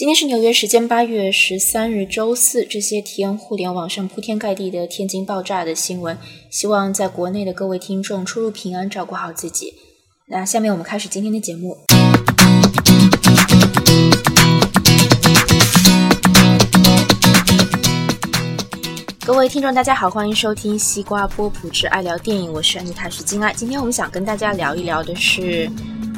[0.00, 2.64] 今天是纽约时间八月十三日周四。
[2.64, 6.16] 这些天互联网上铺天盖地的天津爆炸的新闻，
[6.48, 9.74] 希望在国内的各位听众出入平安，照顾好自己。
[10.28, 11.76] 那下面我们开始今天的节目。
[19.26, 23.52] 各位听众，大家好，欢迎收听西瓜波普之爱聊电影，我是安妮塔，徐金爱。
[23.52, 25.70] 今天我们想跟大家聊一聊的是。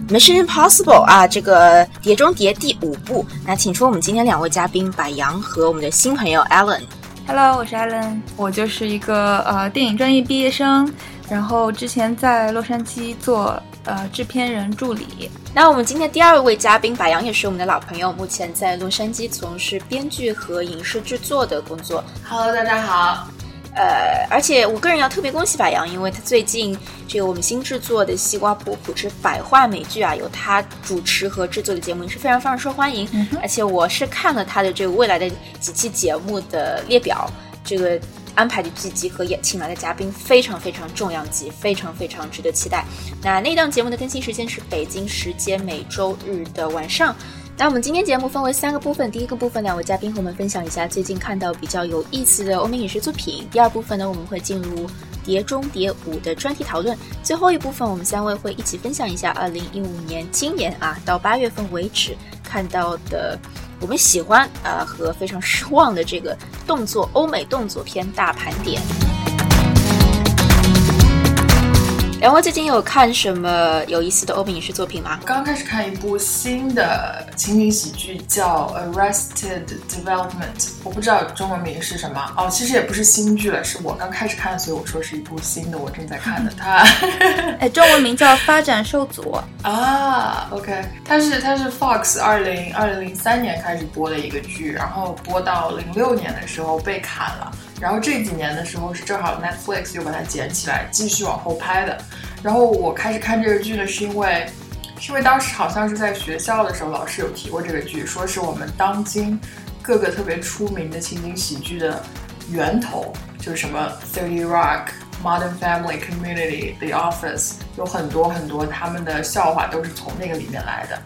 [0.08, 6.80] Mission Impossible 啊，这个《碟中谍》第五部，那请出我们今天两位嘉宾，柏杨和我们的新朋友 Alan。
[7.26, 10.92] Hello，我是 Alan，我就是一个呃电影专业毕业生，
[11.30, 15.30] 然后之前在洛杉矶做呃制片人助理。
[15.54, 22.02] 那我们今天第二位嘉宾柏杨也是我们的老朋友，目前在洛杉矶从事编剧和影视制作的工作。
[22.28, 23.28] Hello，大家好。
[23.74, 26.76] 呃，而且我个人要特别恭喜柏杨，因为他最近
[27.08, 33.08] 这个我们新制作的《西瓜波普之百话美剧》啊，由他主持和制作的节目也是非常非常受欢迎。
[33.40, 37.30] 而且我是看了他的这个未来的几期节目的列表，
[37.64, 37.98] 这个
[38.34, 42.84] 安排的剧集和也请来的嘉宾非常非常重量级，非常非常值得期待。
[43.22, 47.16] 那那档节目的更新时间是北京时间每周日的晚上。
[47.62, 53.46] 那我们今天节目分为三个部分，第一个部分，两位嘉宾和我们分享一下最近看到比较有意思的欧美影视作品。
[53.52, 54.84] 第二部分呢，我们会进入
[55.24, 56.98] 《碟中谍五》的专题讨论。
[57.22, 63.38] 最后一部分，我们三位会一起分享一下二零一五年今年啊到八月份为止看到的
[63.80, 68.82] 我们喜欢啊和非常失望的这个动作欧美动作片大盘点。
[72.22, 75.18] 两位最近有看什么有意思的欧美影视作品吗？
[75.26, 82.32] 刚开始看一部新的情景喜剧，叫《Arrested Development》，我不知道中文名是什么。
[82.36, 86.52] 哦，其实也不是新剧了，是我刚开始看，所以我说是一部新的，我正在看的。
[86.56, 86.86] 它，
[87.58, 89.36] 哎，中文名叫《发展受阻》
[89.68, 90.46] 啊。
[90.52, 97.50] OK，它是它是 Fox 二零二零零三年开始播的一个剧，然后播到零六年的时候被砍了。
[97.82, 101.98] 然后这几年的时候是正好 Netflix 又把它捡起来继续往后拍的。
[102.40, 104.46] 然后我开始看这个剧呢，是因为，
[105.00, 109.36] 是因为当时好像是在学校的时候，老师有提过这个剧，说是我们当今
[109.82, 112.00] 各个特别出名的情景喜剧的
[112.50, 114.90] 源头，就是什么 Thirty Rock、
[115.20, 120.96] Modern Family、Community、The Office，有很多很多他们的笑话都是从那个里面来的。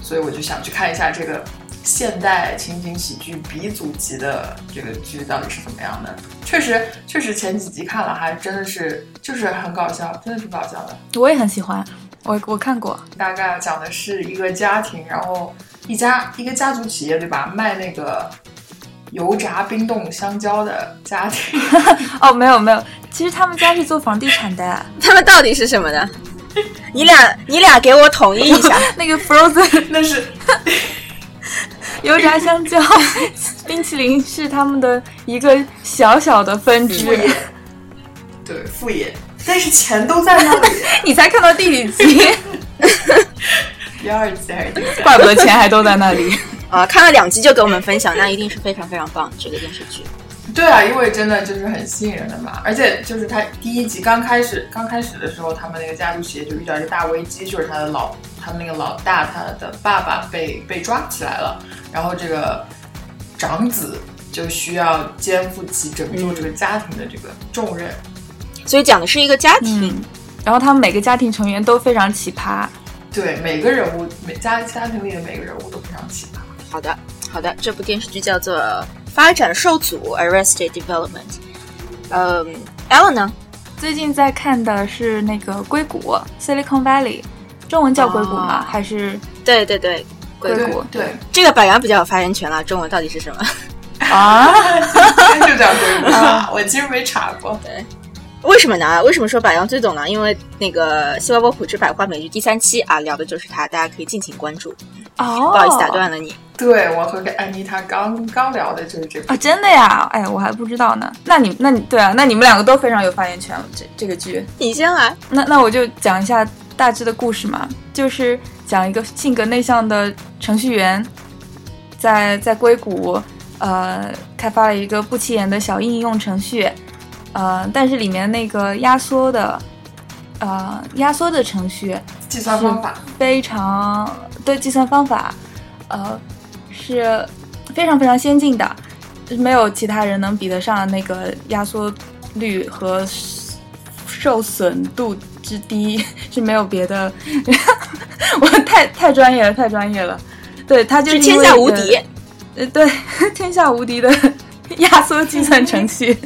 [0.00, 1.44] 所以我就想去看一下这个。
[1.84, 6.14] 现代情景喜剧鼻祖级的这个剧到底是怎么样的？
[6.44, 10.96] 确实，确实前几集看了，还真的是就是很搞笑，真的挺搞笑的。
[11.18, 11.84] 我也很喜欢，
[12.24, 12.98] 我我看过。
[13.16, 15.54] 大概讲的是一个家庭，然后
[15.88, 17.52] 一家一个家族企业，对吧？
[17.54, 18.30] 卖那个
[19.10, 21.60] 油炸冰冻香蕉的家庭。
[22.20, 24.86] 哦，没有没有，其实他们家是做房地产的。
[25.02, 26.08] 他们到底是什么的？
[26.94, 28.78] 你俩你俩给我统一一下。
[28.96, 30.24] 那个 Frozen 那是。
[32.02, 32.80] 油炸香蕉
[33.66, 37.04] 冰淇淋是他们的一个小小的分支，
[38.44, 39.14] 对副业，
[39.46, 40.68] 但是钱都在那里。
[41.04, 42.20] 你才看到第几集？
[44.02, 45.02] 第二集还是第？
[45.02, 46.36] 怪不得钱还都在那里
[46.68, 46.84] 啊！
[46.84, 50.02] 看了两集就给我们分享，那一定是非常非常棒这个电视剧。
[50.54, 61.64] 对啊，因为真的就是很吸引人的嘛，而且就是他第一集刚开始刚开始的时候，他们那个家族企业就遇到一个大危机，就是他的老他们那个老大他的爸爸被被抓起来了。
[61.92, 62.66] 然后这个
[63.38, 63.98] 长子
[64.32, 67.90] 就需要肩负起拯救这个家庭的这个重任，
[68.66, 69.94] 所以讲的是一个家庭，
[70.44, 72.66] 然后他们每个家庭成员都非常奇葩，
[73.12, 76.38] 对每个人物每家家庭里的每个人物都非常奇葩。
[76.70, 76.98] 好的，
[77.30, 78.56] 好的，这部电视剧叫做
[79.14, 81.38] 《发展受阻》（Arrested Development）。
[82.10, 82.46] 嗯
[82.90, 83.32] ，Ellen 呢？
[83.78, 86.00] 最近在看的是那个《硅谷》
[86.40, 87.22] （Silicon Valley），
[87.68, 88.64] 中文叫《硅谷》吗？
[88.68, 89.18] 还是？
[89.44, 90.04] 对对对。
[90.40, 93.40] 硅谷对这个百杨比较有发言权了，中文到底是什么
[94.12, 94.52] 啊？
[95.46, 96.50] 就叫硅谷啊！
[96.52, 97.56] 我其实没查过。
[97.62, 97.86] 对，
[98.42, 99.00] 为什么呢？
[99.04, 100.08] 为什么说百杨最懂呢？
[100.08, 104.74] 因为那个《西瓜波普之百花美剧》第三期啊，聊的就是它，大家可以尽情关注。
[105.18, 106.34] 哦，不好意思打断了你。
[106.56, 110.08] 对我和安妮她刚刚聊的就是这个啊，真的呀？
[110.12, 111.12] 哎，我还不知道呢。
[111.24, 113.64] 那你那你对啊，那你们两个都非常有发言权了。
[113.74, 115.16] 这这个剧，你先来。
[115.30, 118.38] 那那我就讲一下大致的故事嘛，就是。
[118.64, 120.10] 讲一个性格内向的
[120.40, 121.04] 程序员，
[121.98, 123.20] 在在硅谷，
[123.58, 126.66] 呃，开发了一个不起眼的小应用程序，
[127.34, 129.60] 呃，但是里面那个压缩的，
[130.38, 131.94] 呃，压缩的程序
[132.32, 134.10] 计算方法非常
[134.44, 135.34] 对计算方法，
[135.88, 136.18] 呃，
[136.70, 137.26] 是
[137.74, 138.76] 非常非常先进的，
[139.36, 141.92] 没有其他人能比得上那个压缩
[142.34, 143.06] 率和
[144.06, 146.02] 受损度之低，
[146.32, 147.12] 是没有别的。
[148.40, 150.18] 我太太专业了，太专业了。
[150.66, 151.98] 对他就是天下无敌。
[152.56, 152.90] 呃，对，
[153.34, 154.10] 天下无敌的
[154.78, 156.16] 压缩计算程序。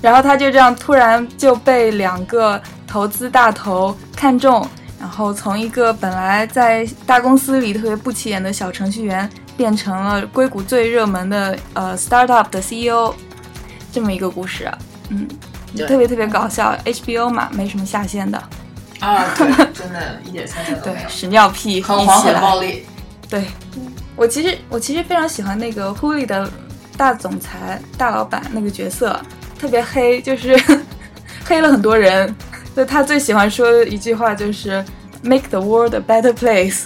[0.00, 4.66] 然后他就这样突然就被两个投资大头看中，
[5.02, 13.12] 然后从一个本来在大公司里特别不起眼的小程序员，变成了硅谷最热门的呃 startup 的 CEO，
[13.90, 14.70] 这么一个故事。
[15.08, 15.26] 嗯，
[15.88, 18.40] 特别特别搞笑，HBO 嘛，没什么下限的。
[19.00, 21.08] 啊， 对，真的一点下限都没有。
[21.08, 22.86] 屎尿屁，很黄很暴力。
[23.28, 23.44] 对，
[24.14, 26.48] 我其实我其实非常喜欢那个 Hulu 的
[26.96, 29.20] 大总裁大老板那个角色。
[29.58, 30.56] 特别黑，就是
[31.44, 32.32] 黑了很多人。
[32.74, 34.84] 就他最喜欢说的一句话就是
[35.22, 36.84] “Make the world a better place”。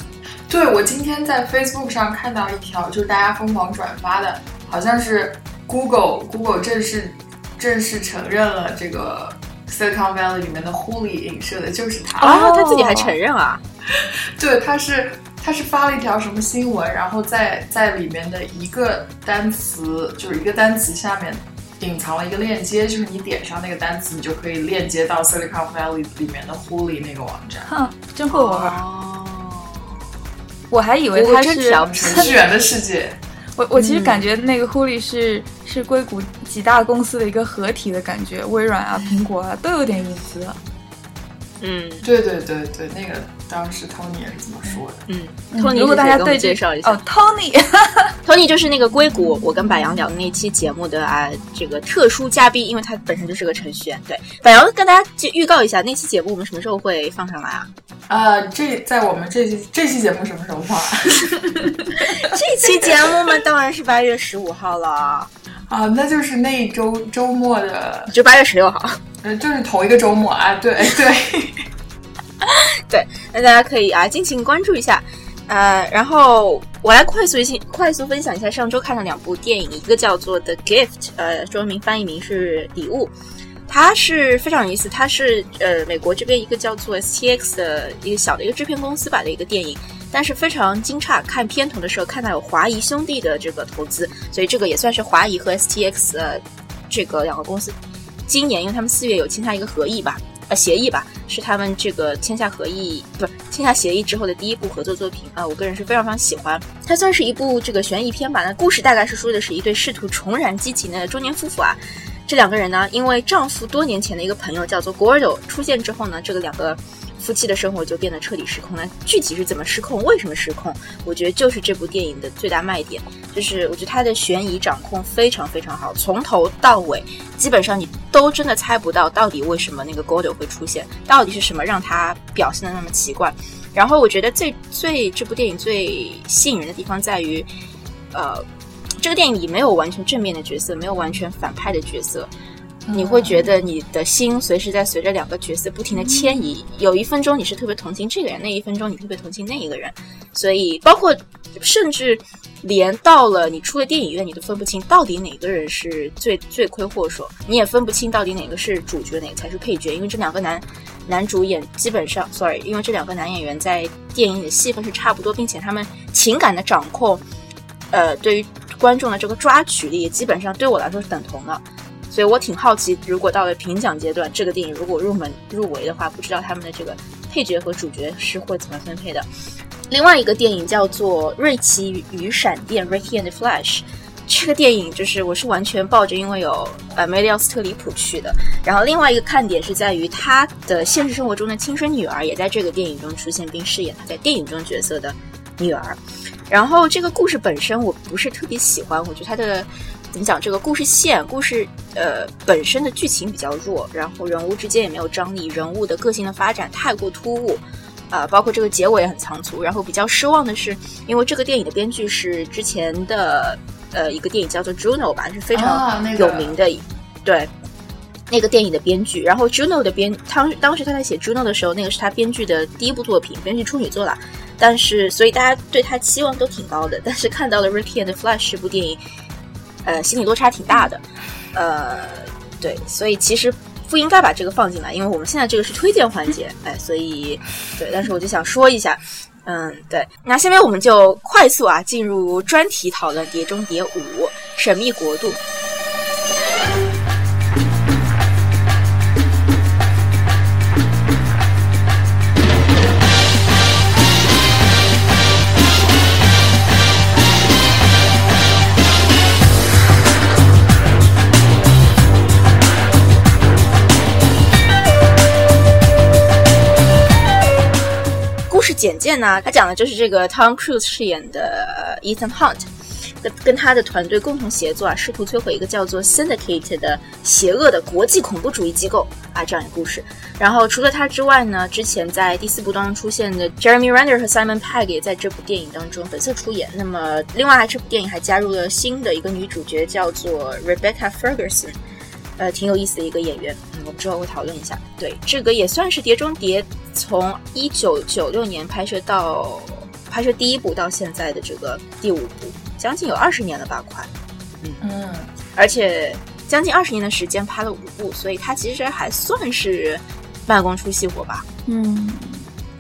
[0.49, 5.33] 对我今天在 Facebook 上看到一条，就是大家疯狂转发的，好像是
[5.67, 7.13] Google Google 正式
[7.59, 9.29] 正式承认了这个
[9.69, 12.27] Silicon Valley 里面的 Huli 影射的就是他。
[12.27, 13.61] 哦，他自己还承认啊？
[14.39, 15.11] 对，他是
[15.45, 21.35] 他是发了一条什么新闻，然后在在里面的一个单词，就是一个单词下面。
[21.81, 27.63] 隐藏了一个链接，就是你点上那个单词，你就可以链接到 Silicon Valley 里面的 Huli 那个网站。
[27.69, 28.73] 哼，真会玩。
[30.71, 33.11] 我还以为它是程序员的世界。
[33.57, 40.47] 我我其实感觉那个 Huli 是是硅谷几大公司的一个合体的感觉，微软啊、苹果啊都有点影子。
[41.63, 44.95] 嗯，对对对对，那个当时 Tony 也是这么说的。
[45.09, 54.01] 嗯，Tony，如果大家对介绍一下哦，Tony，Tony 就是那个硅谷我跟柏杨聊的那期节目的啊，这个特殊嘉宾，因为他本身就是个程序员。
[54.07, 57.67] 对，柏杨跟大家预告一下，那期节目我们什么时候会放上来啊？
[58.09, 60.79] 呃，这在我们这期这期节目什么时候放？
[62.37, 65.29] 这期节目嘛，当然是八月十五号了。
[65.69, 68.89] 啊，那就是那一周周末的，就八月十六号，
[69.23, 71.13] 嗯，就是头一个周末啊，对对
[72.89, 75.03] 对，那大家可以啊，敬请关注一下，
[75.49, 83.09] 呃，然后我来快速性快速分享一下上周看的两部电影，一个叫做《The Gift》，呃，中文名翻译名是礼物，
[83.67, 89.77] 它是非常有意思，它是呃美国这边一个叫做 STX 的一个小的一个制片公司吧的一个电影。
[90.13, 96.41] 但是非常惊诧，看片头的时候看到有华谊兄弟的这个投资，所以这个也算是华谊和 STX 呃
[96.89, 97.73] 这个两个公司
[98.27, 100.17] 今年，因为他们四月有签下一个合议吧，
[100.49, 106.61] 呃协议吧，是他们这个签下合议不是签下协议之后的第一部合作作品啊，我个人是非常非常喜欢。
[106.87, 111.77] 它算是一部这个悬疑片吧，那故事大概是说的是一对试图重燃激情的中年夫妇啊，
[112.27, 116.77] 这两个人呢，因为丈夫多年前的一个朋友叫做 Gordo 出现之后呢，这个两个。
[117.27, 118.89] 夫妻的生活就变得彻底失控那。
[119.05, 120.01] 具体是怎么失控？
[120.05, 120.73] 为什么失控？
[121.05, 123.03] 我觉得就是这部电影的最大卖点，
[123.35, 127.03] 就是我觉得它的悬疑掌控非常非常好，从头到尾
[127.37, 133.35] 基本上你都真的猜不到到底为什么那个 Gordo 会出现，到底是什么让他表现的那么奇怪。
[133.75, 137.45] 然后我觉得最最这部电影最吸引人的地方在于，
[138.13, 138.41] 呃，
[139.03, 142.29] 这个电影里没有完全正面的角色，没有完全反派的角色。
[142.89, 149.93] 你会觉得你的心随时在随着两个角色不停的迁移，有一分钟你是特别同情这个人，那一分钟你特别同情那一个人，
[150.33, 151.15] 所以包括
[151.61, 152.17] 甚至
[152.63, 160.61] 连到了你出了电影院，你都分不清到底哪个人是罪罪魁祸首，你也分不清到底哪个是主角，哪个才是配角，因为这两个男
[161.09, 167.19] 男主演基本上，sorry，因为这两个男演员在电影里的戏份是差不多，并且他们情感的掌控，
[167.91, 168.47] 呃，对于
[168.79, 171.61] 观众的这个抓取力也基本上对我来说是等同的。
[172.17, 176.97] 所以我挺好奇，如果到了评奖阶段，这个电影如果入门入围的话，不知道他们的这个
[177.31, 179.23] 配角和主角是会怎么分配的。
[179.91, 183.83] 另外一个电影叫做《瑞奇与闪电》（Ricky and Flash），
[184.27, 188.35] 这个电影就是我是完全抱着因为有呃梅丽奥斯特里普去的。
[188.65, 195.15] 然后另外一个看点是在于他的现实生活中的亲生女儿也在这个电影中出现，并饰演他在电影中角色的
[195.59, 195.95] 女儿。
[196.49, 199.63] 然后这个故事本身我不是特别喜欢，我觉得它的。
[200.13, 200.41] 怎么讲？
[200.41, 207.59] 这个故事线，故事呃本身的剧情比较弱，然后人物之间也没有张力，人物的个性的发展太过突兀，
[208.09, 209.63] 啊，包括这个结尾也很仓促。
[209.63, 210.75] 然后比较失望的是，
[211.07, 213.59] 因为这个电影的编剧是之前的
[213.93, 216.67] 呃一个电影叫做《Juno》吧，是非常有名的，
[217.23, 217.47] 对，
[218.31, 219.23] 那个电影的编剧。
[219.23, 224.17] 然后《Juno》的编，当当时他在写《Juno》的时候，那个是他编剧的第一部作品，编剧处女作啦。
[224.59, 226.99] 但是所以大家对他期望都挺高的。
[227.05, 228.97] 但是看到了《Ricky and Flash》这部电影。
[229.87, 231.01] 呃，心理落差挺大的，
[231.55, 232.01] 呃，
[232.61, 233.51] 对，所以其实
[233.89, 237.41] 不应该把这个放进来，因为我们现在这个是推荐环节，哎，所以
[237.79, 238.99] 对，但是我就想说一下，
[239.45, 245.29] 嗯，对，那下面我们就快速啊进入专题讨论《碟中谍五：神秘国度》。
[268.87, 272.61] 简介呢，它讲的就是这个 Tom Cruise 饰演的 Ethan Hunt。
[273.43, 280.05] 跟他的团队共同协作啊，试图摧毁一个叫做 Syndicate 的邪恶的国际恐怖主义机构啊，这样一个故事。
[280.39, 286.69] 然后除了他之外呢，之前在第四部当中出现的 Jeremy Renner 和 Simon Pegg 也在这部电影当中本色出演。
[286.77, 291.73] 那么另外，这部电影还加入了新的一个女主角，叫做 Rebecca Ferguson，
[292.39, 293.55] 呃，挺有意思的一个演员。
[293.75, 294.79] 嗯，我们之后会讨论一下。
[294.99, 296.63] 对，这个也算是《碟中谍》
[296.93, 299.61] 从一九九六年拍摄到
[300.11, 302.47] 拍摄第一部到现在的这个第五部。
[302.79, 304.05] 将近有二十年了吧，快，
[304.63, 305.09] 嗯嗯，
[305.57, 306.15] 而且
[306.47, 309.99] 将近二十年的时间拍了五部，所以它其实还算是
[310.47, 311.43] 慢工出细活吧。
[311.65, 312.07] 嗯，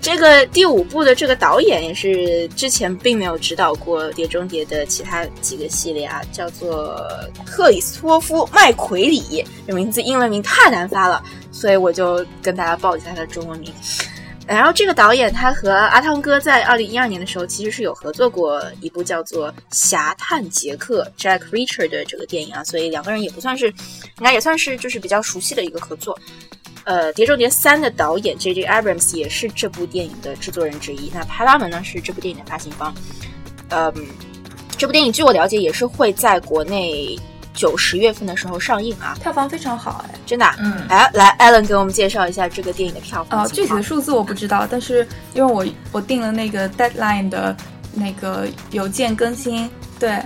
[0.06, 6.96] 这个第五部的这个导演也是之前并没有指导过《碟中谍》的其他几个系列啊，叫做
[7.44, 11.20] 克里斯托夫·麦奎里，这名字英文名太难发了，
[11.50, 13.74] 所以我就跟大家报一下他的中文名。
[14.46, 26.16] 然后这个导演他和阿汤哥在二零一二年的时候其实是有合作过一部叫做《侠探杰克》（Jack Reacher） 的这个电影啊，所以两个人也不算是，应该也算是就是比较熟悉的一个合作。
[26.86, 28.64] 呃，《碟中谍三》的导演 J.J.
[28.64, 31.10] Abrams 也是这部电影的制作人之一。
[31.12, 32.94] 那派拉蒙呢是这部电影的发行方。
[33.70, 33.92] 嗯，
[34.78, 37.18] 这部电影据我了解也是会在国内。
[37.56, 40.44] 九十月份的时候上映啊，票房非常好哎，真的。
[40.58, 43.44] 嗯，来来，Allen 给我们介绍一下这个电影的票房。
[43.44, 47.56] 哦，具体的数字我不知道，但是因为我我订了那个 Deadline 的
[47.94, 50.22] 那个邮件更新，对，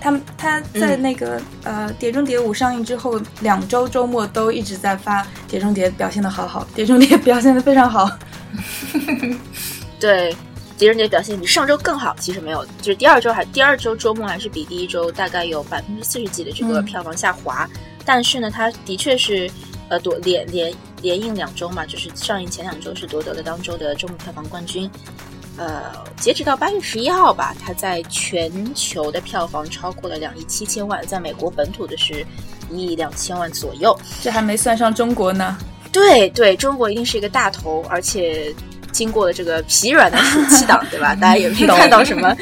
[0.00, 8.10] 他们他在那个呃《碟中谍五》上映之后两周周末都一直在发《碟中谍》表现的好好，《碟中谍》 表现的非常好。
[10.00, 10.34] 对。
[10.78, 17.68] 碟中谍表现比上周更好，其实没有，就是第二周还第二周周末还是比第一周大概有百分之四十几的这个票房下滑，
[18.02, 19.50] 但是呢，它的确是
[19.90, 24.90] 呃夺连连连映两周嘛，就是上映前两周是夺得了当周的周末票房冠军，
[25.60, 32.26] 呃，截止到八月十一号吧，它在全球的票房超过了两亿七千万，在美国本土的是
[32.70, 35.58] 一亿两千万左右，这还没算上中国呢。
[35.92, 38.52] 对对，中国一定是一个大头，而且。
[38.92, 41.14] 经过了这个疲软的暑期档， 对吧？
[41.14, 42.36] 大家也没看到什么。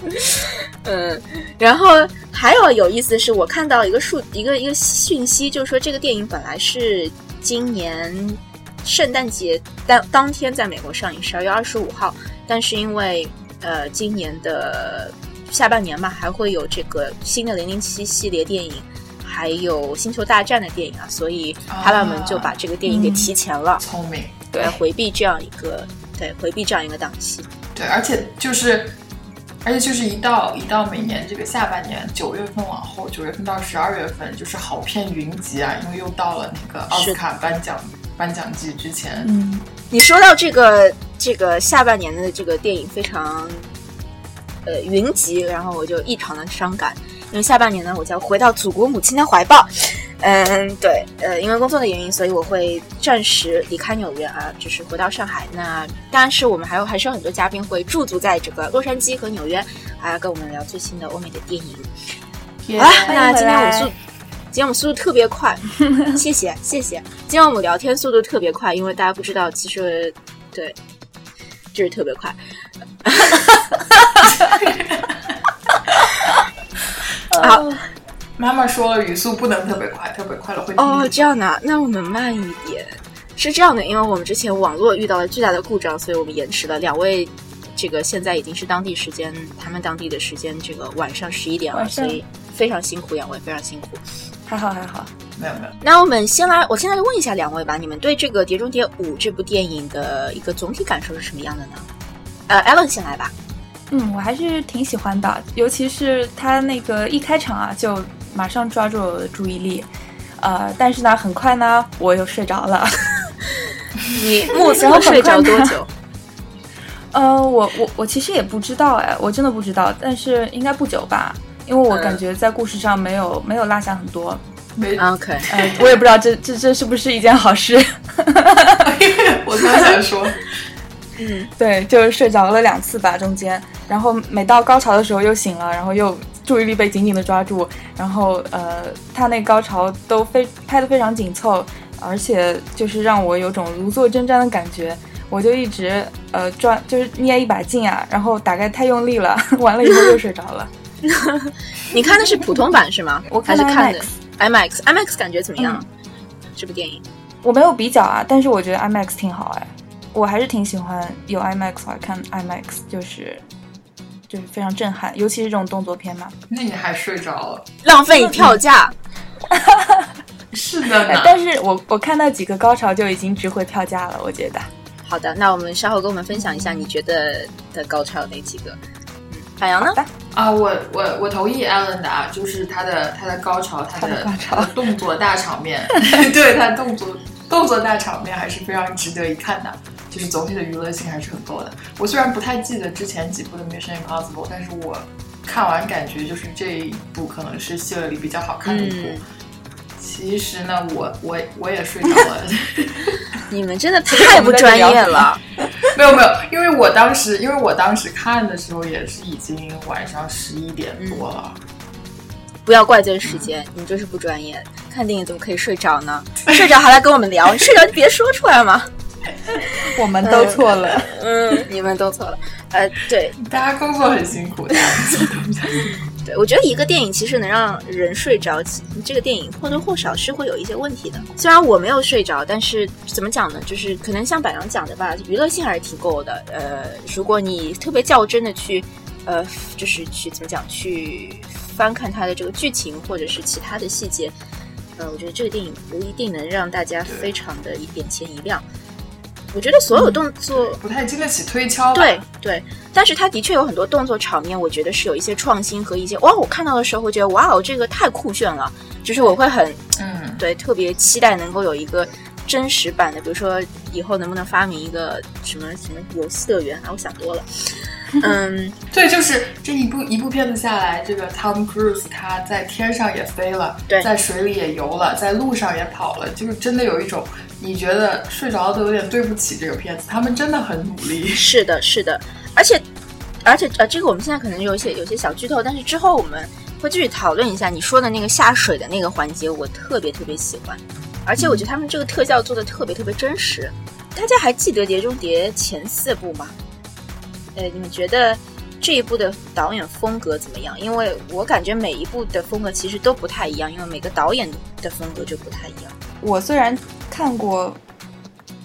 [0.84, 1.18] 嗯，
[1.58, 8.14] 然后还有有意思的是，我看到一个数一个一个讯息，就是说这个电影本来是今年
[8.84, 12.14] 圣诞节当当天在美国上映，十二月二十五号，
[12.46, 13.26] 但是因为
[13.60, 15.10] 呃今年的
[15.50, 18.72] 下半年嘛，还会有这个新的零零七系列电影，
[19.24, 23.78] 还有星球大战的电影啊，所以哈拉们就把这个电影给提前了。
[23.80, 24.22] 聪明。
[24.50, 27.42] 对，回避这样一个，对，回避这样一个档期。
[27.74, 28.86] 对，而且就是，
[29.64, 37.82] 而且就是一到一到每年这个下半年九月份往后，九月份到十二月份就是好片云集啊，因为又到了那个奥斯卡颁奖
[38.16, 39.24] 颁奖季之前。
[39.28, 43.48] 嗯，你说到这个这个下半年的这个电影非常，
[44.64, 46.94] 呃，云集，然后我就异常的伤感，
[47.30, 49.66] 因为下半年呢，我将回到祖国母亲的怀抱。
[50.24, 55.48] 嗯，对，呃，因为工作的原因，所以我会暂时离开纽约啊，就是回到上海。
[55.52, 59.56] 那当然是我们还有还是有很多嘉宾会驻足在这个洛杉矶和纽约，
[60.00, 61.76] 啊，跟我们聊最新的欧美的电影。
[62.78, 63.90] 好了，那今天我们速，
[64.52, 65.58] 今天我们速度特别快，
[66.14, 67.02] 谢谢谢谢。
[67.20, 70.12] 今天我们聊天速度特别快，因为大家不知道，其实
[70.52, 70.74] 对，
[71.72, 72.34] 就是特别快。
[77.42, 77.66] 好。
[78.36, 82.86] 妈妈说了，语速不能特别快，特别快了会哦，这样的，那我们慢一点。
[83.36, 86.78] 是这样的，因为我们之前网络遇到了巨大的故障，所以我们延迟了。
[86.78, 87.26] 两位，
[87.74, 92.22] 这个现在已经是当地时间，他们当地的时间，这个晚上十一点了，所以
[92.54, 93.88] 非常辛苦，两位非常辛苦。
[94.52, 95.04] 还好还好，
[95.38, 95.66] 没有没有。
[95.80, 101.72] 那我们先来，我现在问一下两位吧，你们对这个《碟中谍五》这部电影的一个总体感受是什么样的呢？
[102.48, 103.30] 呃，Allen 先来吧。
[103.90, 107.98] 嗯，我还是挺喜欢的，尤其是他那个一开场啊就。
[108.34, 109.84] 马上抓住我的注意力，
[110.40, 112.88] 呃，但是呢，很快呢，我又睡着了。
[114.24, 115.86] 你目测睡着多久？
[117.12, 121.34] 呃，我我我其实也不知道哎，我真的不知道，但是应该不久吧，
[121.72, 124.38] 因为我感觉在故事上没有没有落下很多。
[124.74, 127.76] 没 OK，呃，我也不知道这这这是不是一件好事。
[129.46, 130.26] 我刚想说，
[131.18, 136.16] 嗯，对，就是睡着了两次吧，中间，然后每到高潮的时候又醒了，然后又。
[136.44, 138.82] 注意力被紧紧的抓住，然后呃，
[139.14, 141.64] 他那高潮都非拍的非常紧凑，
[142.00, 144.94] 而且就是让我有种如坐针毡的感觉，
[145.30, 150.68] 我就一直呃抓，就是捏一把劲啊，然后大概太用力了， 完了以后又睡着了。
[151.92, 153.22] 你看的是普通版是吗？
[153.30, 154.00] 我还是看的
[154.38, 155.84] IMAX，IMAX 感觉怎么样？
[156.56, 157.02] 这部电影
[157.42, 159.66] 我没有比较啊，但是我觉得 IMAX 挺好哎。
[160.12, 163.40] 我还是挺喜欢有 IMAX 来看 IMAX，就是
[164.28, 166.28] 就是非常震撼，尤其是这种动作片嘛。
[166.48, 167.64] 那你还睡着了？
[167.84, 168.92] 浪费票价。
[170.52, 174.60] 是的，但是我我看到几个高潮就已经值回票价了，我觉得。
[175.08, 178.76] 好的，那我们稍后跟我们分享一下你觉得的高潮有哪几个？
[179.62, 179.94] 海洋呢？
[180.34, 184.26] 啊，我我我同意 Allen 的啊，就是他的他的高潮，他的
[184.74, 185.86] 动作大场面，
[186.34, 187.16] 对他动作
[187.48, 189.72] 动作大场面还是非常值得一看的，
[190.10, 191.70] 就是总体的娱乐性还是很够的。
[191.96, 194.98] 我虽然不太记得之前几部的 Mission Impossible，但是我
[195.46, 199.10] 看完感觉就是这一部可能是系列里比较好看的一部。
[200.00, 202.42] 其实呢，我我我也睡着了。
[203.48, 205.38] 你们真的太不专业了。
[205.98, 211.52] 没有没有，因为我当时因为我当时看的时候也是已经晚上十一点多了。
[212.64, 214.62] 不要怪罪时间，你就是不专业。
[214.94, 216.22] 看电影怎么可以睡着呢？
[216.48, 218.82] 睡着还来跟我们聊， 睡着就别说出来嘛。
[219.98, 222.38] 我们都错了，嗯，你们都错了。
[222.72, 224.80] 呃，对，大家工作很辛苦，大家
[225.32, 225.62] 工作
[226.24, 228.62] 对，我觉得一个电影其实能让人睡着，
[229.04, 231.20] 这个电影或多或少是会有一些问题的。
[231.36, 233.60] 虽然我没有睡着，但是怎么讲呢？
[233.66, 236.34] 就是可能像百阳讲的吧，娱乐性还是挺够的。
[236.52, 238.84] 呃，如果你特别较真的去，
[239.24, 239.44] 呃，
[239.76, 241.34] 就是去怎么讲，去
[241.76, 244.30] 翻看它的这个剧情或者是其他的细节，
[244.98, 248.62] 呃，我觉得这个电影不一定能让大家非常的眼前一亮。
[249.54, 251.92] 我觉得所有动作不太经得起推敲。
[251.94, 258.72] 对对，但是它的确有很多动作场面，我觉得是有一些创新和一些哇，我看到的时候会觉得哇哦，这个太酷炫了，
[259.04, 262.08] 就是我会很嗯，对，特别期待能够有一个
[262.46, 263.60] 真实版的，比如说
[263.92, 266.88] 以后能不能发明一个什么什么游戏乐园啊？
[266.90, 267.42] 我想多了。
[268.22, 277.24] 嗯， 对，就是这一部一部片子下来，这个 Tom Cruise 他在天上也飞了，对，在水里也游了，在路上也跑了，就是真的有一种。
[277.64, 281.28] 你觉得睡着了都有点对不起这个片子，他们真的很努力。
[281.32, 282.20] 是的，是的，
[282.56, 282.82] 而且，
[283.44, 286.44] 而且呃，这个我们现在可能有一些有些小剧透，但是之后我们
[286.80, 290.76] 会继续讨论一下你说的那个下水的那个环节，我特别特别喜欢，
[291.24, 293.70] 而且我觉得他们这个特效做的特别特别真实。
[294.16, 296.48] 大家还记得《碟中谍》前四部吗？
[297.56, 298.36] 呃，你们觉得
[298.80, 300.78] 这一部的导演风格怎么样？
[300.80, 305.92] 因为我感觉每一部的风格其实都不太一样，因为每个导演的风格就不太一样。
[306.20, 306.76] 我虽然。
[307.14, 307.76] 看过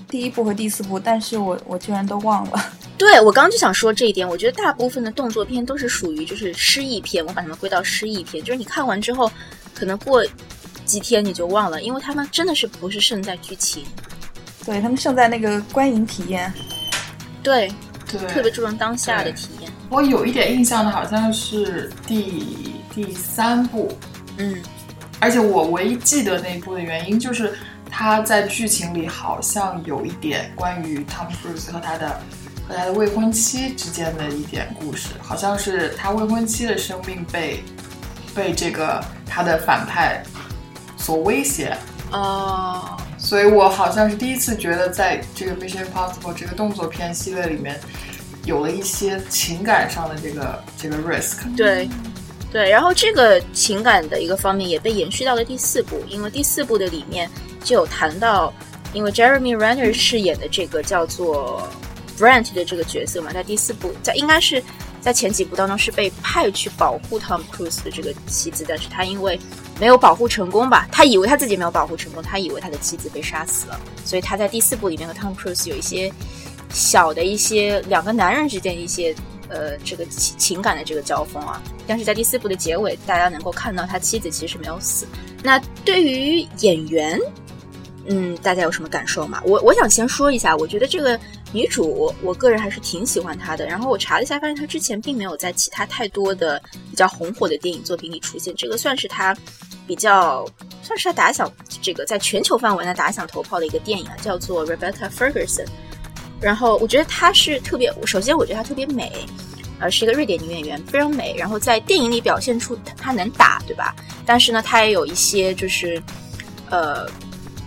[0.07, 2.71] 第一部和第四部，但是我我居然都忘了。
[2.97, 9.29] 对我刚刚就想说这一点，我觉得大部分的动作片都是属于就是失忆片，我把它们归到失忆片，就是你看完之后，
[9.75, 10.25] 可能过
[10.85, 13.83] 几天你就忘了，因为他们真的是不是胜在剧情，
[14.65, 16.51] 对他们胜在那个观影体验，
[17.43, 17.71] 对对，
[18.07, 19.71] 特别注重当下的体验。
[19.89, 23.91] 我有一点印象的，好像是第第三部，
[24.37, 24.61] 嗯，
[25.19, 27.53] 而且我唯一记得那一部的原因就是。
[27.89, 32.09] 他在剧情里好像有一点关于 Tom Cruise 和他的
[32.67, 37.63] 和他的未婚妻之间的一点故事，好像是他未婚妻的生命被
[38.35, 40.21] 被这个他的反派
[40.97, 41.75] 所威胁
[42.11, 47.77] 哦，所以我好像是第一次觉得在这个 Mission Impossible 这个动作片系列里面
[48.45, 51.39] 有了一些情感上的这个这个 risk。
[51.57, 51.89] 对
[52.53, 57.29] 对，然后这个情感的一个方面也被延续到了第四部，因为第四部的里面。
[57.63, 58.53] 就有谈到，
[58.93, 61.67] 因为 Jeremy Renner 饰演的这个叫做
[62.17, 64.63] Brent 的这个角色嘛，在第四部，在应该是
[65.07, 69.39] 在前几部当中是被派去保护 Tom Cruise 的这个妻子，但是他因为
[69.79, 76.11] 没有保护成功吧，他以为他自己没有保护成功，他以为他的妻子被杀死了，所以他在第四部里面和 Tom Cruise 有一些
[76.73, 79.15] 小的一些两个男人之间一些
[79.47, 85.07] 呃这个情情感的这个交锋啊，但是在第四部的结尾，大家能够看到他妻子其实没有死。
[85.41, 87.17] 那对于演员。
[88.09, 89.41] 嗯，大家有什么感受吗？
[89.43, 91.19] 我我想先说一下，我觉得这个
[91.53, 93.65] 女主，我个人还是挺喜欢她的。
[93.65, 98.53] 然后我查了一下，发现她之前并没有在其他太多的比较红火的电影作品里出现。
[98.55, 99.35] 这个算是她
[99.87, 100.45] 比较
[100.83, 105.67] 算是她打响这个在全球范围内打响头炮的一个电影啊，叫做 Rebecca Ferguson。
[106.41, 109.11] 然后我觉得她是特别，首先我觉得她特别美，
[109.79, 111.35] 呃，是一个瑞典女演员，非常美。
[111.37, 113.95] 然后在电影里表现出她能打，对吧？
[114.25, 116.01] 但是呢，她也有一些就是
[116.69, 117.09] 呃。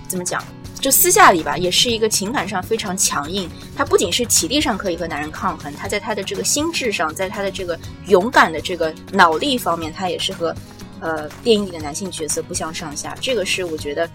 [0.09, 0.45] 怎么讲？
[0.81, 3.49] 就私下里吧，也是一个情感上非常强硬。
[3.77, 10.55] 她不仅是体力上可以和男人抗衡，她在她的这个心智上，在她的这个勇敢的这个脑力方面，她也是和
[11.01, 13.15] 呃电影里的男性角色不相上下。
[13.21, 14.11] 这个是我觉得，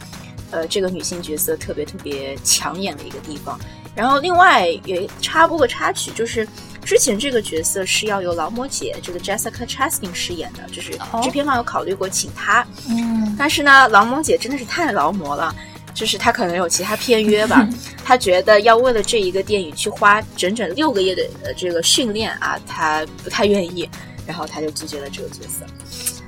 [0.52, 3.60] 呃，这个女性角色特别特别抢眼的一个地方。
[3.96, 6.46] 然后另外也插播个插曲，就是
[6.84, 10.92] 之前这个角色是要由劳模姐这个 Jessica Chastain 饰演的，就是
[11.24, 15.56] 制片方有考虑过请她，嗯，但是呢，劳模姐真的是太劳模了。
[15.96, 17.68] 就是他可能有其他片约吧，
[18.06, 23.90] 他觉得要为了这一个电影去花整整六个月的呃这个训练啊，他不太愿意，
[24.28, 25.66] 然后他就拒绝了这个角色。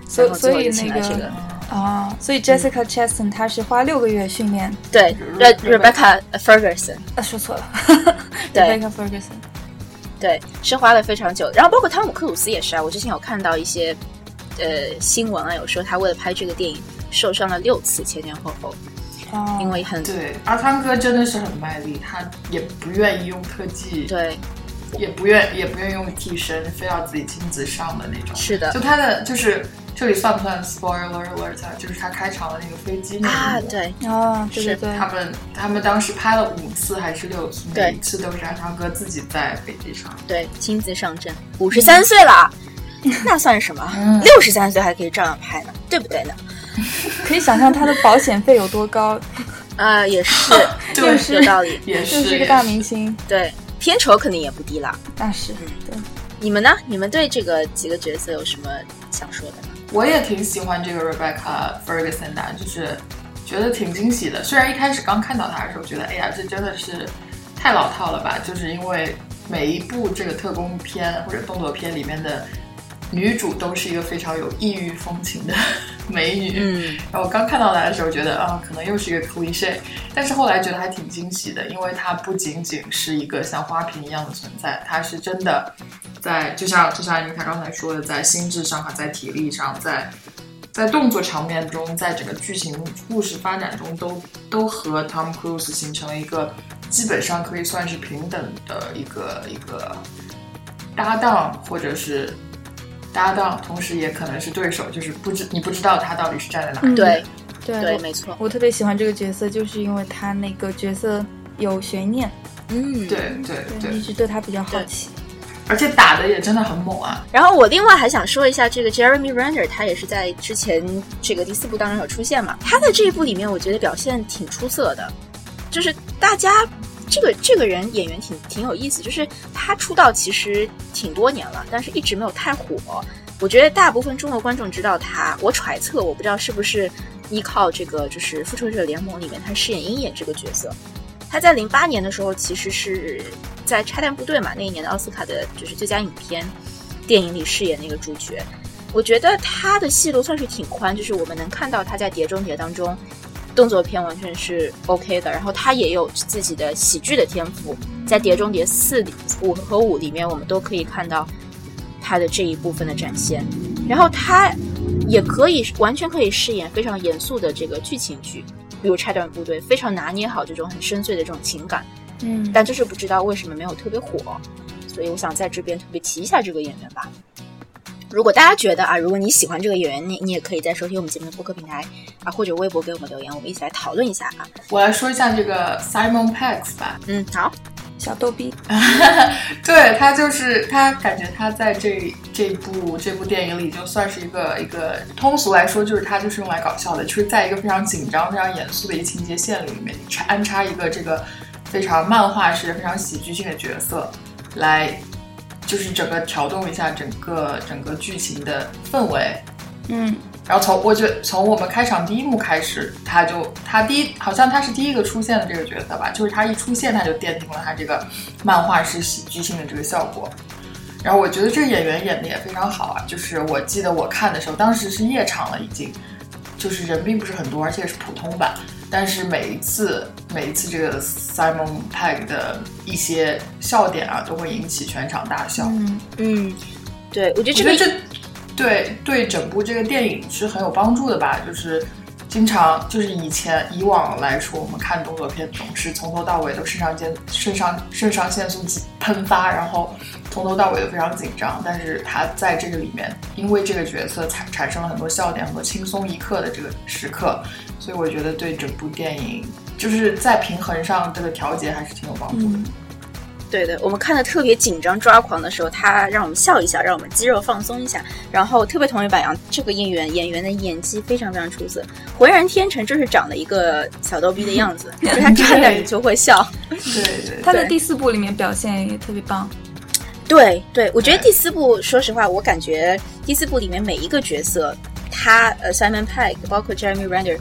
[0.10, 1.32] 所然后最后所以那个
[1.70, 7.70] 啊，所以 Jessica Chastain 她是花六个月训练，对呃 Rebecca Ferguson，啊，说错了
[8.54, 9.36] 对，Rebecca Ferguson。
[10.20, 11.52] 对，是花了非常久。
[11.54, 13.96] 然后包括汤姆克鲁斯也是啊，我之前有看到一些
[14.58, 14.66] 呃
[15.00, 18.74] 新闻啊，有说他为了拍这个电影受伤了六次，前前后后，
[19.32, 24.38] 哦，因为很对，阿汤哥真的是很卖力，他也不愿意用特技，对
[24.98, 28.36] 也不愿也不愿意用替身，非要自己亲自上的那种。
[28.36, 31.66] 是的就他的就是这里算不算 spoiler alert？
[31.66, 40.16] 啊就是他开场的那个飞机啊对哦，对是对对，他们他们当时拍了五次还是六次，每一次都是阿汤哥自己在飞机上。
[40.28, 42.50] 对，亲自上阵，五十三岁了，
[43.26, 43.92] 那算什么？
[43.98, 46.34] 嗯六十三岁还可以照样拍呢，对不对呢？
[47.26, 49.20] 可以想象他的保险费有多高，
[49.76, 50.54] 啊、 也是，
[50.96, 51.80] 对是有道理。
[51.86, 54.98] 也就是是一个大明星，对，片酬肯定也不低啦。
[55.18, 55.98] 那是嗯对。
[56.40, 56.70] 你们呢？
[56.86, 58.70] 你们对这个几个角色有什么
[59.10, 59.68] 想说的呢？
[59.92, 62.96] 我也挺喜欢这个 Rebecca Ferguson 的，就是
[63.46, 64.44] 觉得挺惊喜的。
[64.44, 67.08] 虽然一开始刚看到她的时候，觉得哎呀，这真的是
[67.56, 69.16] 太老套了吧，就是因为
[69.50, 72.46] 每一部这个特工片或者动作片里面的
[73.10, 75.54] 女主都是一个非常有异域风情的
[76.10, 76.54] 美女。
[76.58, 79.76] 嗯，然后我刚看到她的时候，觉得啊，可能又是一个 cliche，
[80.14, 85.74] 但是后来觉得还挺惊喜的，因为她不仅仅是一个像花瓶一样的存在，她是真的
[86.22, 90.10] 在，就像就像妮卡刚才说的，在心智上和在体力上，在
[90.74, 96.54] 在动作场面中，在整个剧情故事发展中都都和 Tom Cruise 形成了一个
[96.90, 99.96] 基本上可以算是平等的一个一个
[100.94, 102.34] 搭档，或者是。
[103.14, 106.94] 搭档，同时也可能是对手，就是不知你不知道他到底是站在哪里。
[106.94, 107.24] 嗯对
[107.66, 108.36] 对，对没错。
[108.40, 111.26] 我特别喜欢这个角色，就是因为他那个角色
[111.58, 112.32] 有悬念，
[112.70, 115.10] 嗯，对对对，对一，直对他比较好奇。
[115.70, 117.26] 而且打的也真的很猛啊！
[117.30, 120.82] 然后我另外还想说一下，这个 Jeremy Renner，他也是在之前
[121.22, 122.58] 这个第四部当中有出现嘛。
[122.62, 125.12] 他在这一部里面，我觉得表现挺出色的，
[125.70, 126.66] 就是大家
[127.10, 132.76] 这个这个人演员挺挺有意思，就是他出道其实挺多年了，但是一直没有太火。
[133.40, 136.90] 我觉得大部分中国观众知道他，我揣测，我不知道是不是
[137.30, 140.74] 依靠这个就是《复仇者联盟》里面他饰演鹰眼这个角色。
[141.30, 143.22] 他在零八年的时候其实是
[143.66, 146.44] 在《拆弹部队》嘛，那一年的奥斯卡的就是最佳影片
[147.06, 148.42] 电影里饰演那个主角。
[148.94, 152.98] 我觉得他的戏路算是挺宽，就是我们能看到他在《碟中谍》当中
[153.58, 159.02] 动作片完全是 OK 的，然后他也有自己的喜剧的天赋，在《碟中谍四》
[159.42, 161.28] 五和五里面，我们都可以看到
[162.00, 163.44] 他的这一部分的展现。
[163.90, 164.54] 然后他
[165.08, 168.46] 也可以完全可以饰演非常严肃的这个剧情剧，
[168.80, 171.84] 比如《拆弹部队》，非常拿捏好这种很深邃的这种情感。
[172.22, 174.40] 嗯，但就是不知道为什么没有特别火，
[174.88, 177.10] 所以我想在这边特别提一下这个演员吧。
[178.10, 181.84] 如果大家觉得啊，如果你喜欢这个演员，你你也可以在收听我们节目的播客平台
[182.24, 184.48] 啊，或者微博给我们留言，我们一起来讨论一下啊。
[184.70, 187.52] 我来说一下这个 Simon Pegg 吧，嗯，好，
[187.98, 188.54] 小逗逼，
[189.64, 201.24] 对他就是他，感觉他在这这部这部电影里就算是一个一个通俗来说，就是他就是用来搞笑的，就是在一个非常紧张、非常严肃的一个情节线里面插安插一个这个
[201.66, 204.10] 非常漫画式、非常喜剧性的角色，
[204.56, 204.98] 来
[205.68, 209.36] 就是整个调动一下整个整个剧情的氛围。
[209.90, 210.16] 嗯，
[210.48, 218.06] 然后从我觉得从我们开场第一幕开始，他就他第一好像他是第一个出现的这个角色吧，就是他一出现他就奠定了他这个
[218.44, 220.30] 漫画式喜剧性的这个效果。
[221.04, 225.94] 然后我觉得这个演员演的也非常好啊，就是我记得我看的时候，当时是夜场了已经，
[226.58, 228.56] 就是人并不是很多，而且是普通版。
[228.90, 235.66] 但是每一次每一次这个 Simon Pegg 的一些笑点啊，都会引起全场大笑。
[235.66, 236.54] 嗯，嗯，
[237.12, 237.98] 对我觉得这个我觉得这
[238.56, 241.86] 对对整部这个电影是很有帮助的吧，就是
[242.30, 248.64] 经常就是以前以往来说，我们看动作片总是从头到尾都肾上腺肾上肾上腺素
[249.00, 249.96] 喷发，然后
[250.30, 251.62] 从头到尾都非常紧张。
[251.64, 257.42] 但是他在这个里面，因为这个角色产产生了很多笑点，很多轻松一刻的这个时刻，
[257.80, 259.44] 所以我觉得对整部电影
[259.78, 262.60] 就是在平衡上这个调节还是挺有帮助的。
[263.50, 268.04] 对对，我们看的特别紧张抓狂的时候，他让我们笑一笑，让我们肌肉放松一下。
[268.32, 271.82] 然后特别同意板杨这个演员演员的演技非常非常出色，
[272.18, 276.46] 浑然天成，就是长了一个小逗逼的样子， 就是他看到你就会笑。
[276.70, 276.78] 对
[277.26, 279.50] 对，他在第四部里面表现也特别棒。
[280.28, 284.76] 对对，我觉得第四部，说实话，我感觉第四部里面每一个角色，
[285.10, 287.38] 他呃 Simon Pegg，包括 Jeremy Renner，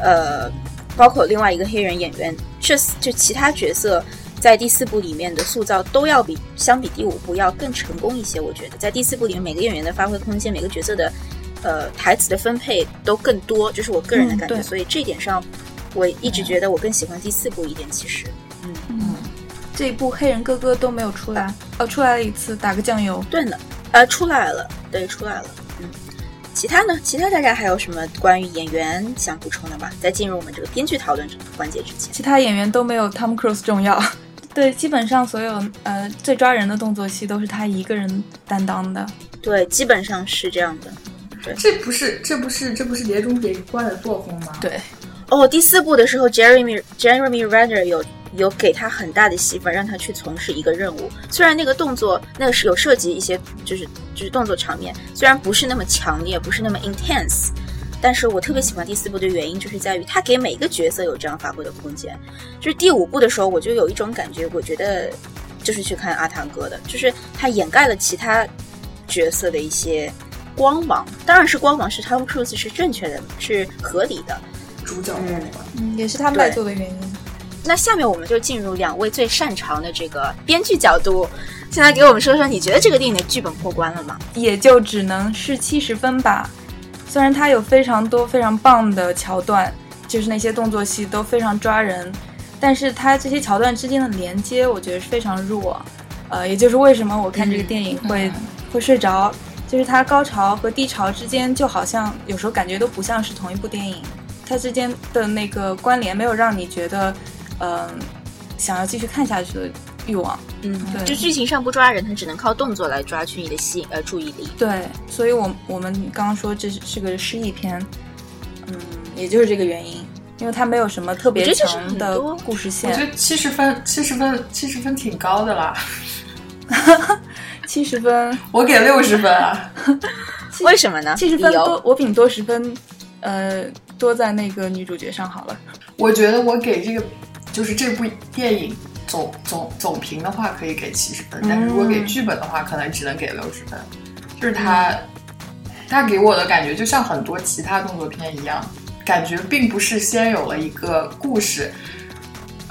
[0.00, 0.50] 呃，
[0.96, 4.02] 包括另外一个黑人演员，这就其他角色
[4.44, 8.38] 在第四部里面的塑造都要比相比第五部要更成功一些。
[8.38, 11.10] 我觉得在第四部里面，每个演员的发挥空间，每个角色的
[11.62, 14.62] 呃台词的分配都更多，这是我个人的感觉。
[14.62, 15.42] 所以这一点上，
[15.94, 17.90] 我一直觉得我更喜欢第四部一点。
[17.90, 18.26] 其实，
[18.64, 19.14] 嗯嗯，
[19.74, 23.24] 这一部黑人哥哥都没有出来，哦，出来了一次，打个酱油。
[23.30, 23.56] 对呢，
[23.92, 25.46] 呃，出来了，对，出来了。
[25.80, 25.88] 嗯，
[26.52, 27.00] 其他呢？
[27.02, 29.90] 其他大家还有什么关于演员想补充的吗？
[30.02, 31.26] 在进入我们这个编剧讨论
[31.56, 33.98] 环节之前，其他演员都没有 Tom Cruise 重要。
[34.54, 39.04] 对，基本上所有呃最抓人的动作戏都是他一个人担当的。
[39.42, 40.92] 对，基本上是这样的。
[41.42, 44.56] 对，这不是这不是这不是《碟中谍》关的作风吗？
[44.60, 44.80] 对。
[45.28, 48.04] 哦，第四部的时候，Jeremy Jeremy Renner 有
[48.36, 51.10] 有给他很大的戏份，让他去从事一个任务。
[51.30, 57.48] 虽然那个动作那个是有涉及一些，就是就是动作场面，虽然不是那么强烈，不是那么 intense。
[58.04, 62.14] 但是我特别喜欢第四部的原因，就是在于他给每一个角色有这样发挥的空间。
[62.60, 65.10] 就是第五部的时候，我就有一种感觉，我觉得
[65.62, 68.46] 就是去看阿汤哥的，就是他掩盖了其他
[69.08, 70.12] 角色的一些
[70.54, 71.02] 光芒。
[71.24, 74.38] 当然是光芒是 Tom Cruise 是正确的，是合理的。
[74.84, 75.14] 主角
[75.78, 76.96] 嗯，也是他卖座的原因。
[77.64, 81.26] 那下面我们就进入两位最擅长的这个编剧角度，
[81.70, 84.18] 现在给我们说说，你觉得这个电影的剧本过关了吗？
[84.34, 86.50] 也就只能是七十分吧。
[87.08, 89.72] 虽然它有非常多非常棒的桥段，
[90.08, 92.10] 就是那些动作戏都非常抓人，
[92.58, 95.80] 但是它这些桥段之间的连接，我觉得是非常弱。
[96.28, 98.32] 呃，也就是为什么我看这个电影会
[98.72, 99.32] 会睡着，
[99.68, 104.02] 就是它高潮和低潮之间就好像有时候感觉都不像是同一部电影，
[104.46, 107.14] 它之间的那个关联没有让你觉得，
[107.60, 107.88] 嗯，
[108.58, 109.70] 想要继续看下去的。
[110.06, 114.48] 欲望，嗯，对，就剧情上不抓人，他只能靠动作来抓取你的吸引呃注意力。
[114.58, 117.84] 对，所以，我我们刚刚说这是个失忆片，
[118.66, 118.76] 嗯，
[119.16, 120.06] 也就是这个原因，
[120.38, 122.90] 因为它没有什么特别长的故事线。
[122.90, 125.74] 我觉得七十分，七十分，七十分挺高的啦。
[127.66, 129.72] 七十分， 我给六十分啊。
[130.60, 131.14] 为什么呢？
[131.16, 132.76] 七十分多，我比你多十分，
[133.20, 133.64] 呃，
[133.98, 135.56] 多在那个女主角上好了。
[135.96, 137.02] 我觉得我给这个
[137.52, 138.76] 就是这部电影。
[139.06, 143.78] 总总总评的话可以给七十分，但是如果给剧本的话，可能只能给六十分。
[144.40, 144.94] 就是他，
[145.88, 148.64] 他给我的感觉就像很多其他动作片一样，
[149.04, 151.72] 感觉并不是先有了一个故事，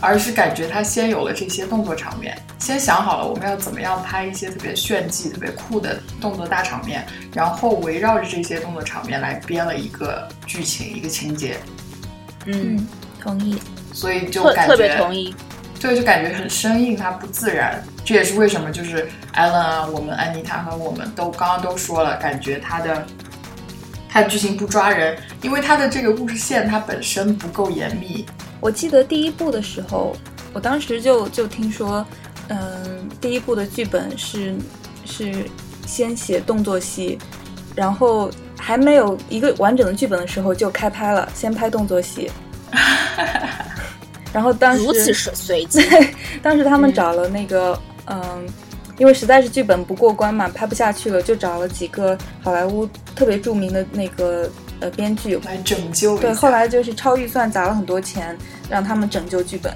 [0.01, 11.57] 而是感觉他先有了这些动作场面，先想好了我们要怎么样拍一些特别炫技、特别酷的动作大场面，然后围绕着这些动作场面来编了一个剧情、一个情节。
[12.45, 12.87] 嗯，
[13.21, 13.59] 同意。
[13.93, 15.33] 所以就感觉特别同意。
[15.83, 17.83] 对，就感觉很生硬，它不自然。
[18.05, 23.05] 这也是为什么，就是艾伦啊，我们安妮塔和我们都刚刚都说了，感觉它的
[24.07, 28.25] 它的剧情不抓人，因为它的这个故事线它本身不够严密。
[28.61, 30.15] 我记得第一部的时候，
[30.53, 32.05] 我当时就就听说，
[32.47, 32.57] 嗯，
[33.19, 34.55] 第一部的剧本是
[35.03, 35.33] 是
[35.85, 37.19] 先写动作戏，
[37.75, 42.31] 然后还没有一个完整的剧本的时候就开拍了，先拍动作戏。
[44.33, 45.31] 然后当时如此随
[45.63, 45.79] 随机，
[46.41, 48.45] 当时他们找了那个嗯，
[48.97, 55.37] 因为实在是剧本不过关嘛，拍不下去了，就找了几个好莱坞特别著名的那个呃编剧。
[55.45, 56.17] 来拯救。
[56.17, 58.37] 对，后来就是超预算砸了很多钱，
[58.69, 59.71] 让他们拯救剧本，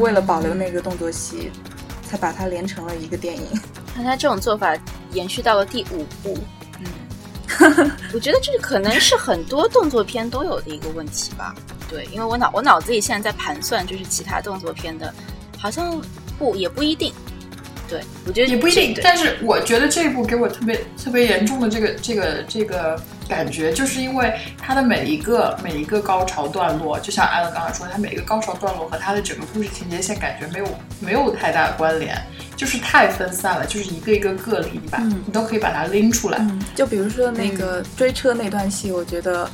[0.00, 1.52] 为了保留那个动作戏，
[2.08, 3.44] 才把它连成了一个电影。
[3.94, 4.74] 那他这种做法
[5.12, 6.61] 延续到了第五部，嗯，
[8.14, 11.54] 我觉得这可能是很多动作片都有的一个问题吧。
[11.88, 15.12] 对，因为我脑我脑子里现在在盘算，就是其他动作片的，
[15.58, 16.00] 好像
[16.38, 17.12] 不也不一定。
[17.88, 18.98] 对，我觉得也不一定。
[19.02, 30.66] 但是我觉得这一部给我特别特别严重的这个这个这个感觉，就是因为它的每一个每一个高潮段落，就像艾伦刚才说，它每一个高潮段落和它的整个故事情节线感觉没有
[31.00, 32.16] 没有太大的关联，
[32.62, 36.46] 就是太分散了，就是一个一个个例，你把你都可以把它拎出来。
[36.76, 39.50] 就比如说那个追车那段戏，我觉得。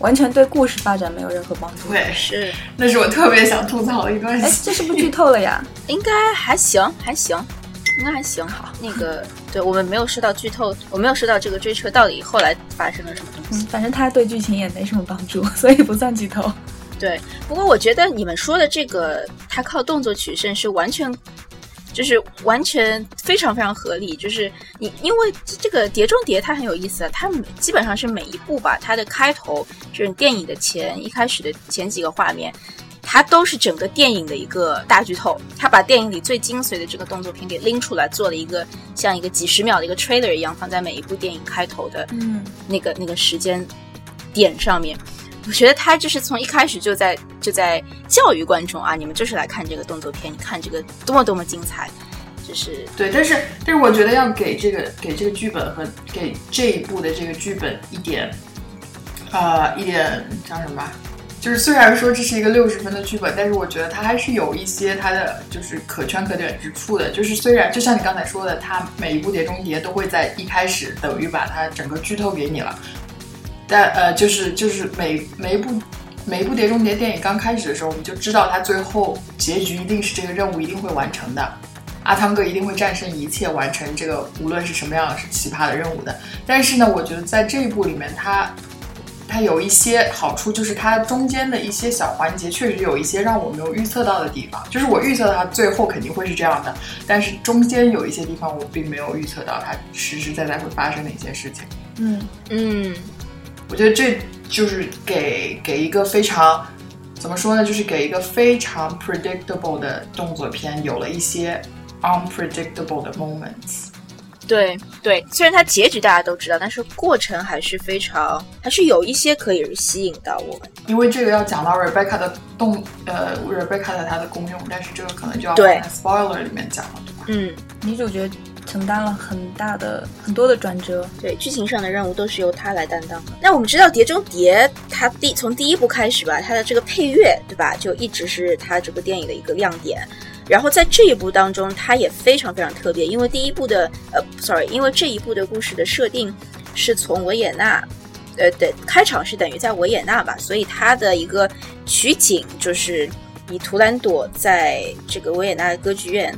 [0.00, 1.90] 完全对故事发展没有任何帮助。
[1.90, 4.46] 对，是，那是我特别想吐槽的一段戏。
[4.46, 5.62] 哎，这是不是剧透了呀？
[5.88, 7.36] 应该还行，还行，
[7.98, 8.48] 应该还行。
[8.48, 13.66] 好，那个，对我们没有说到剧透，我没有说到这个追车到底后来发生了什么东西。
[13.66, 16.50] 反正他对剧情也没什么帮助，所以不算剧透。
[16.98, 21.14] 对，不过我觉得你们说的这个，他靠动作取胜是完全。
[21.92, 32.52] 就是完全非常非常合理，就是你因为这个《碟中谍》它很有意思，它基本上是每一部吧，它的开头就是电影的前一开始的前几个画面，
[33.02, 43.66] 它都是整个电影的一个大剧透，它把电影里最精髓的这个动作片给拎出来，做了一个像一个几十秒的一个 trailer 一样，放在每一部电影开头的嗯那个那个时间
[44.32, 44.96] 点上面。
[45.46, 51.88] 我觉得他就是从一开始就在就在教育观众啊，你们就是来看这个动作片，你看这个多么多么精彩，
[52.46, 53.10] 就是对。
[53.10, 58.30] 但是但是我觉得要给这个给这个剧本和给这一部的这个剧本一点，
[59.32, 60.82] 呃，一点叫什么？
[61.40, 67.10] 就是虽然说这是一个六十分的剧本，但是我觉得它还是有一些它的就是可圈可点之处的。
[67.12, 72.78] 就是虽然就像你刚才说的，它每一部《碟中谍》都会在一开始等于把它整个剧透给你了，
[73.70, 75.80] 但呃，就是就是每每一部
[76.26, 81.52] 每一部《碟中谍》电影刚开始的时候，我们就知道它最后结局一定是这个任务一定会完成的，
[82.02, 86.18] 阿汤哥一定会战胜一切，完成这个无论是什么样是奇葩的任务的。
[86.46, 88.52] 但是呢，我觉得在这一部里面，它
[89.28, 94.60] 它有一些好处，就是它中间的一些小环节确实有一些让我没有预测到的地方。
[94.68, 96.74] 就是我预测它最后肯定会是这样的，
[97.06, 101.64] 但是中间有一些地方我并没有预测到它实实在在会发生的一些事情。
[101.98, 102.94] 嗯嗯，
[103.70, 106.66] 我觉得这就是给给一个非常
[107.14, 111.62] 怎么说呢，就是给一个非常 predictable 的动作片有了一些
[112.02, 113.88] unpredictable 的 moments。
[114.48, 120.68] 对对，虽然它结局大家都知道，但是过程还是非常，还是有一些可以吸引到我们。
[120.88, 127.24] 因为这个要讲到 Rebecca 的动，呃，Rebecca 的它的功用，但是这个可能就要对放在 spoiler 里面讲了，对吧？
[127.28, 127.54] 嗯，
[127.84, 128.28] 女主角
[128.70, 131.04] 承担了很大的很多的转折。
[131.20, 133.32] 对，剧情上的任务都是由他来担当的。
[133.42, 140.06] 那我们知道《碟中谍》，它第从第一部开始吧，它的这个配乐，对吧，就一直是它这个电影的一个亮点。
[140.48, 146.32] 然后在这一部当中，它也非常非常特别，因为第一部的呃，sorry，因为这一部的故事的设定
[146.72, 147.82] 是从维也纳，
[148.36, 151.50] 呃，对，开场是等于在维也纳吧，所以它的一个
[151.86, 153.10] 取景就是
[153.50, 156.32] 以图兰朵在这个维也纳歌剧院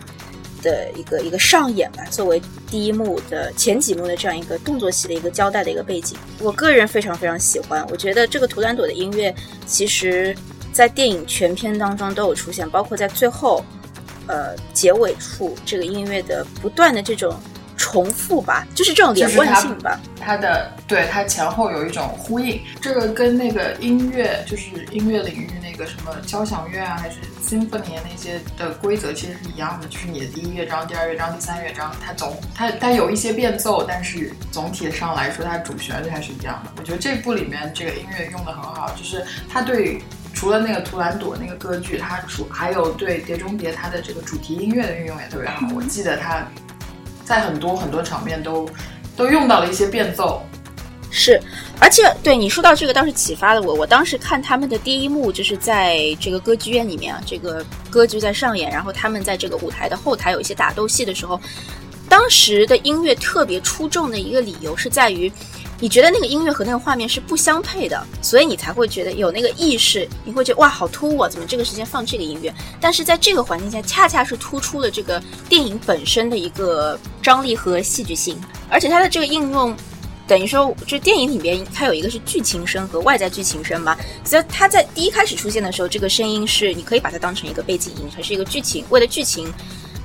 [0.62, 6.16] 的一个一个上演吧，作为第一幕的前几幕的这样一个动作戏的一个交代的一个背景。
[6.38, 9.34] 我个人非常非常喜欢，我觉得这个图兰朵的音乐
[9.66, 10.34] 其实
[10.72, 13.62] 在电影全片当中都有出现，包括在最后。
[14.28, 17.34] 呃，结尾处这个音乐的不断的这种
[17.76, 19.98] 重复吧，就是这种连贯性吧。
[20.20, 36.72] 它的对它前后有一种呼应，这个跟那个音乐，就是音乐领域那个什么交响乐啊，还是 symphony 那些的规则其实是一样的，就是你的第一乐章、第二乐章、第三乐章，它总它它有一些变奏，但是总体上来说，它主旋律还是一样的。
[36.78, 40.00] 我觉得这部里面这个音乐用的很好，就是它对。
[40.34, 45.68] 除了那个图兰朵那个歌剧，它主还有对《碟中谍》它的这个主题音乐的运用也特别好。
[45.74, 46.44] 我记得它
[47.24, 48.68] 在很多很多场面都
[49.16, 50.42] 都用到了一些变奏。
[51.10, 51.40] 是，
[51.78, 53.74] 而且对你说到这个倒是启发了我。
[53.74, 61.38] 我当时看他们的第一幕，就是在这个歌剧院里面啊，这个歌剧在上演，然后他们在这个舞台的后台有一些打斗戏的时候，
[62.08, 65.30] 当时的音乐特别出众的一个理由是在于。
[65.82, 72.54] 你觉得那个音乐和那个画面是不相配的，所以你才会觉得有那个意识，你会觉得哇好突兀，啊，怎么这个时间放这个音乐？
[72.80, 78.40] 但是在这个环境下，恰恰是突出了这个电影本身的一个张力和戏剧性，
[78.70, 79.76] 而且它的这个应用，
[80.24, 89.52] 等于说就电影里边它有一个是剧情声和外在剧情声嘛，所以它在第一开始出现的时候，这个声音是你可以把它当成一个背景音，它是一个剧情，为了剧情。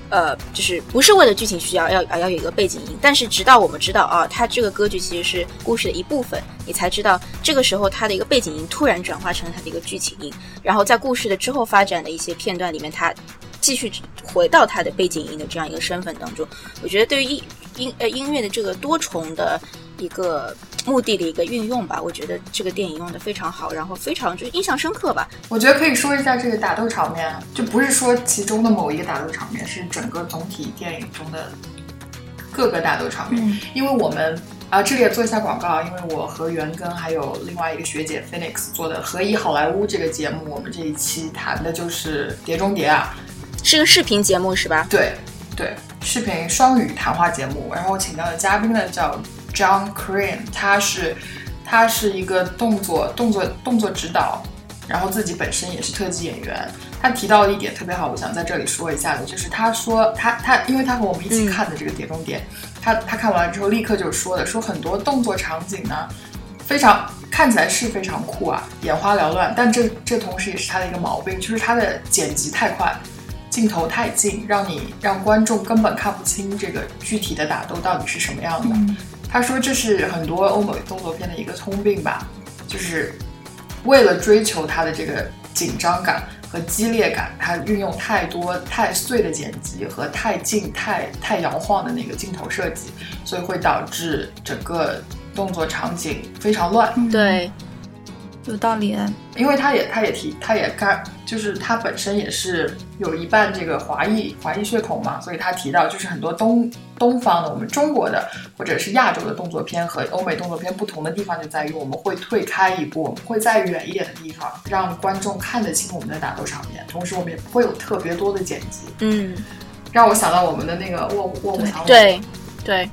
[0.09, 13.13] 呃，就是不是为了剧情需要，要啊要有一个背景音，但是直到我们知道啊，它这个歌剧其实是故事的一部分，你才知道这个时候它的一个背景音突然转化成了它的一个剧情音，然后在故事的之后发展的一些片段里面，它
[13.59, 13.91] 继续
[14.23, 16.47] 回到它的背景音的这样一个身份当中。
[16.81, 17.43] 我觉得对于音
[17.77, 19.59] 音呃音乐的这个多重的
[19.97, 20.55] 一个。
[20.87, 25.27] 目的的一个运用吧，我觉得这个电影用的非常好，然后非常就是印象深刻吧。
[25.49, 31.51] 我觉得可以说一下这个打斗场面，就不是说其中的某一个打斗场面，是整个总体电影中的
[32.53, 33.59] 各个打斗场面。
[33.73, 43.13] 因为我们啊，这里也做一下广告，因为我和袁根还有另外一个学姐 Phoenix 做的《何以好莱坞》这个节目，我们这一期谈的就是《碟中谍》啊，
[43.61, 44.87] 是个视频节目是吧？
[44.89, 45.11] 对
[45.53, 49.21] 对，视频双语谈话节目，然后请到的嘉宾呢叫。
[49.57, 51.15] John Crane，他是
[51.65, 54.43] 他是一个动作动作动作指导，
[54.87, 56.69] 然后自己本身也是特技演员。
[57.01, 62.37] 他提到一点特别好，我想在这里说一下的，就是他说他他，因为他和我们一起看的这个《碟中谍》，
[62.83, 66.07] 他他看完了之后立刻就说的，说很多动作场景呢，
[66.67, 72.95] 非常看起来是非常酷啊，眼花缭乱，但这这同时也是他的一个毛病，就是他的剪辑太快，
[73.49, 78.75] 镜头太近，让你让观众根本看不清这个具体的打斗到底是什么样的。
[79.37, 82.27] 他说：“这是很多欧美动作片的一个通病吧，
[82.67, 83.13] 就是
[83.83, 92.89] 为了追求它的这个紧张感和激烈感，它运用太多太碎的剪辑和太近、太太摇晃的那个镜头设计，
[93.23, 95.03] 所以会导致整个
[95.35, 97.51] 动作场景非常乱。”对。
[98.51, 98.97] 有道理。
[99.35, 108.27] 因为他也他也提他也干，就是他本身也是有一半这个华裔华裔血统嘛，所以他提到就是很多东东方的我们中国的
[108.57, 118.87] 或者是亚洲的动作片和欧美动作片不同的地方就在于我们会退开一步，我们会在远一点的地方让观众看得清我们的打斗场面，同时我们也不会有特别多的剪辑。
[118.99, 119.35] 嗯，
[119.91, 122.19] 让我想到我们的那个卧卧虎藏龙，对
[122.63, 122.89] 对，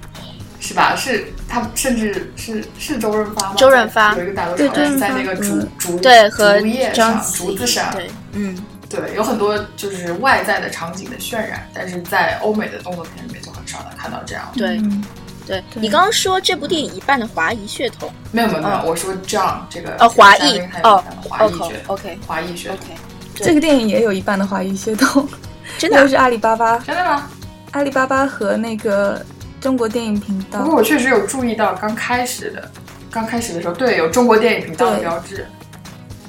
[0.67, 0.97] 是吧？
[0.97, 3.55] 是他甚至是是周润发吗？
[3.57, 8.57] 周润发有一个打斗对场面在那个竹嗯竹对和竹叶上竹子上，对，嗯，
[8.89, 14.51] 对，有很多就是外在的场景的渲染，但是在欧美的动作片里面就很少能看到这样。
[14.57, 15.05] 对嗯
[15.47, 22.97] 对对你刚刚说这部电影一半的华裔血统，没有没有没有，哦我说 John 这个哦，华裔哦华裔血，OK 华裔血 OK，统，
[23.35, 25.29] 这个电影也有一半的华裔血统，
[25.77, 27.29] 真的啊 又是阿里巴巴，真的吗？
[27.73, 29.23] 阿里巴巴和那个
[29.65, 30.77] 中国电影频道不过。
[30.77, 32.71] 我确实有注意到刚开始的，
[33.11, 35.47] 刚开始的时候，对，有中国电影频道的标志。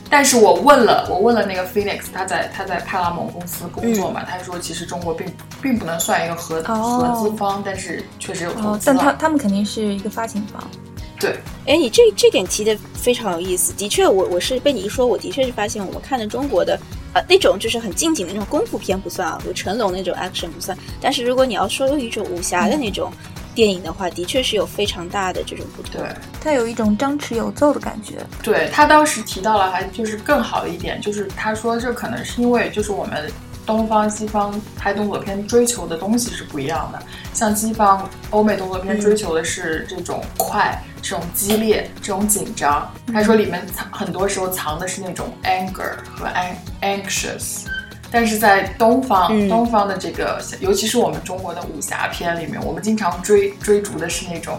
[0.09, 5.27] 但是我问了，我问了那个 Phoenix，他在他在派拉蒙公司工作嘛，他说其实中国并
[5.61, 9.11] 并不能算一个合、合资方，但是确实有投哦，资但他。
[9.11, 10.63] 他们肯定是一个发行方。
[11.19, 13.73] 对，哎，你这这点提的非常有意思。
[13.73, 16.79] 的确，我我是被你一说，我的确是发现我们看的中国的，
[17.15, 20.77] 呃，那种就是很近景的那种功夫片不算啊，有成龙那种 action 不算。
[20.99, 23.09] 但是如果你要说有一种武侠的那种
[23.55, 26.01] 电影的话，的确是有非常大的这种不同。
[26.01, 26.09] 对，
[26.41, 28.15] 它有一种张弛有奏的感觉。
[28.43, 33.31] 对他当时提到了，还就是更好的一点，就是他说这可能是因为就是我们
[33.65, 36.99] 东方西方拍动作片追求的东西是不一样的。
[37.33, 42.89] 像西方欧美动作片嗯追求的是这种快、这种激烈、这种紧张。
[43.11, 47.65] 他说里面藏很多时候藏的是那种 anger 和 an anxious。
[48.11, 54.57] 但是在东方，嗯东方的这个，尤其是我们中国的武侠片里面，我们经常追追逐的是那种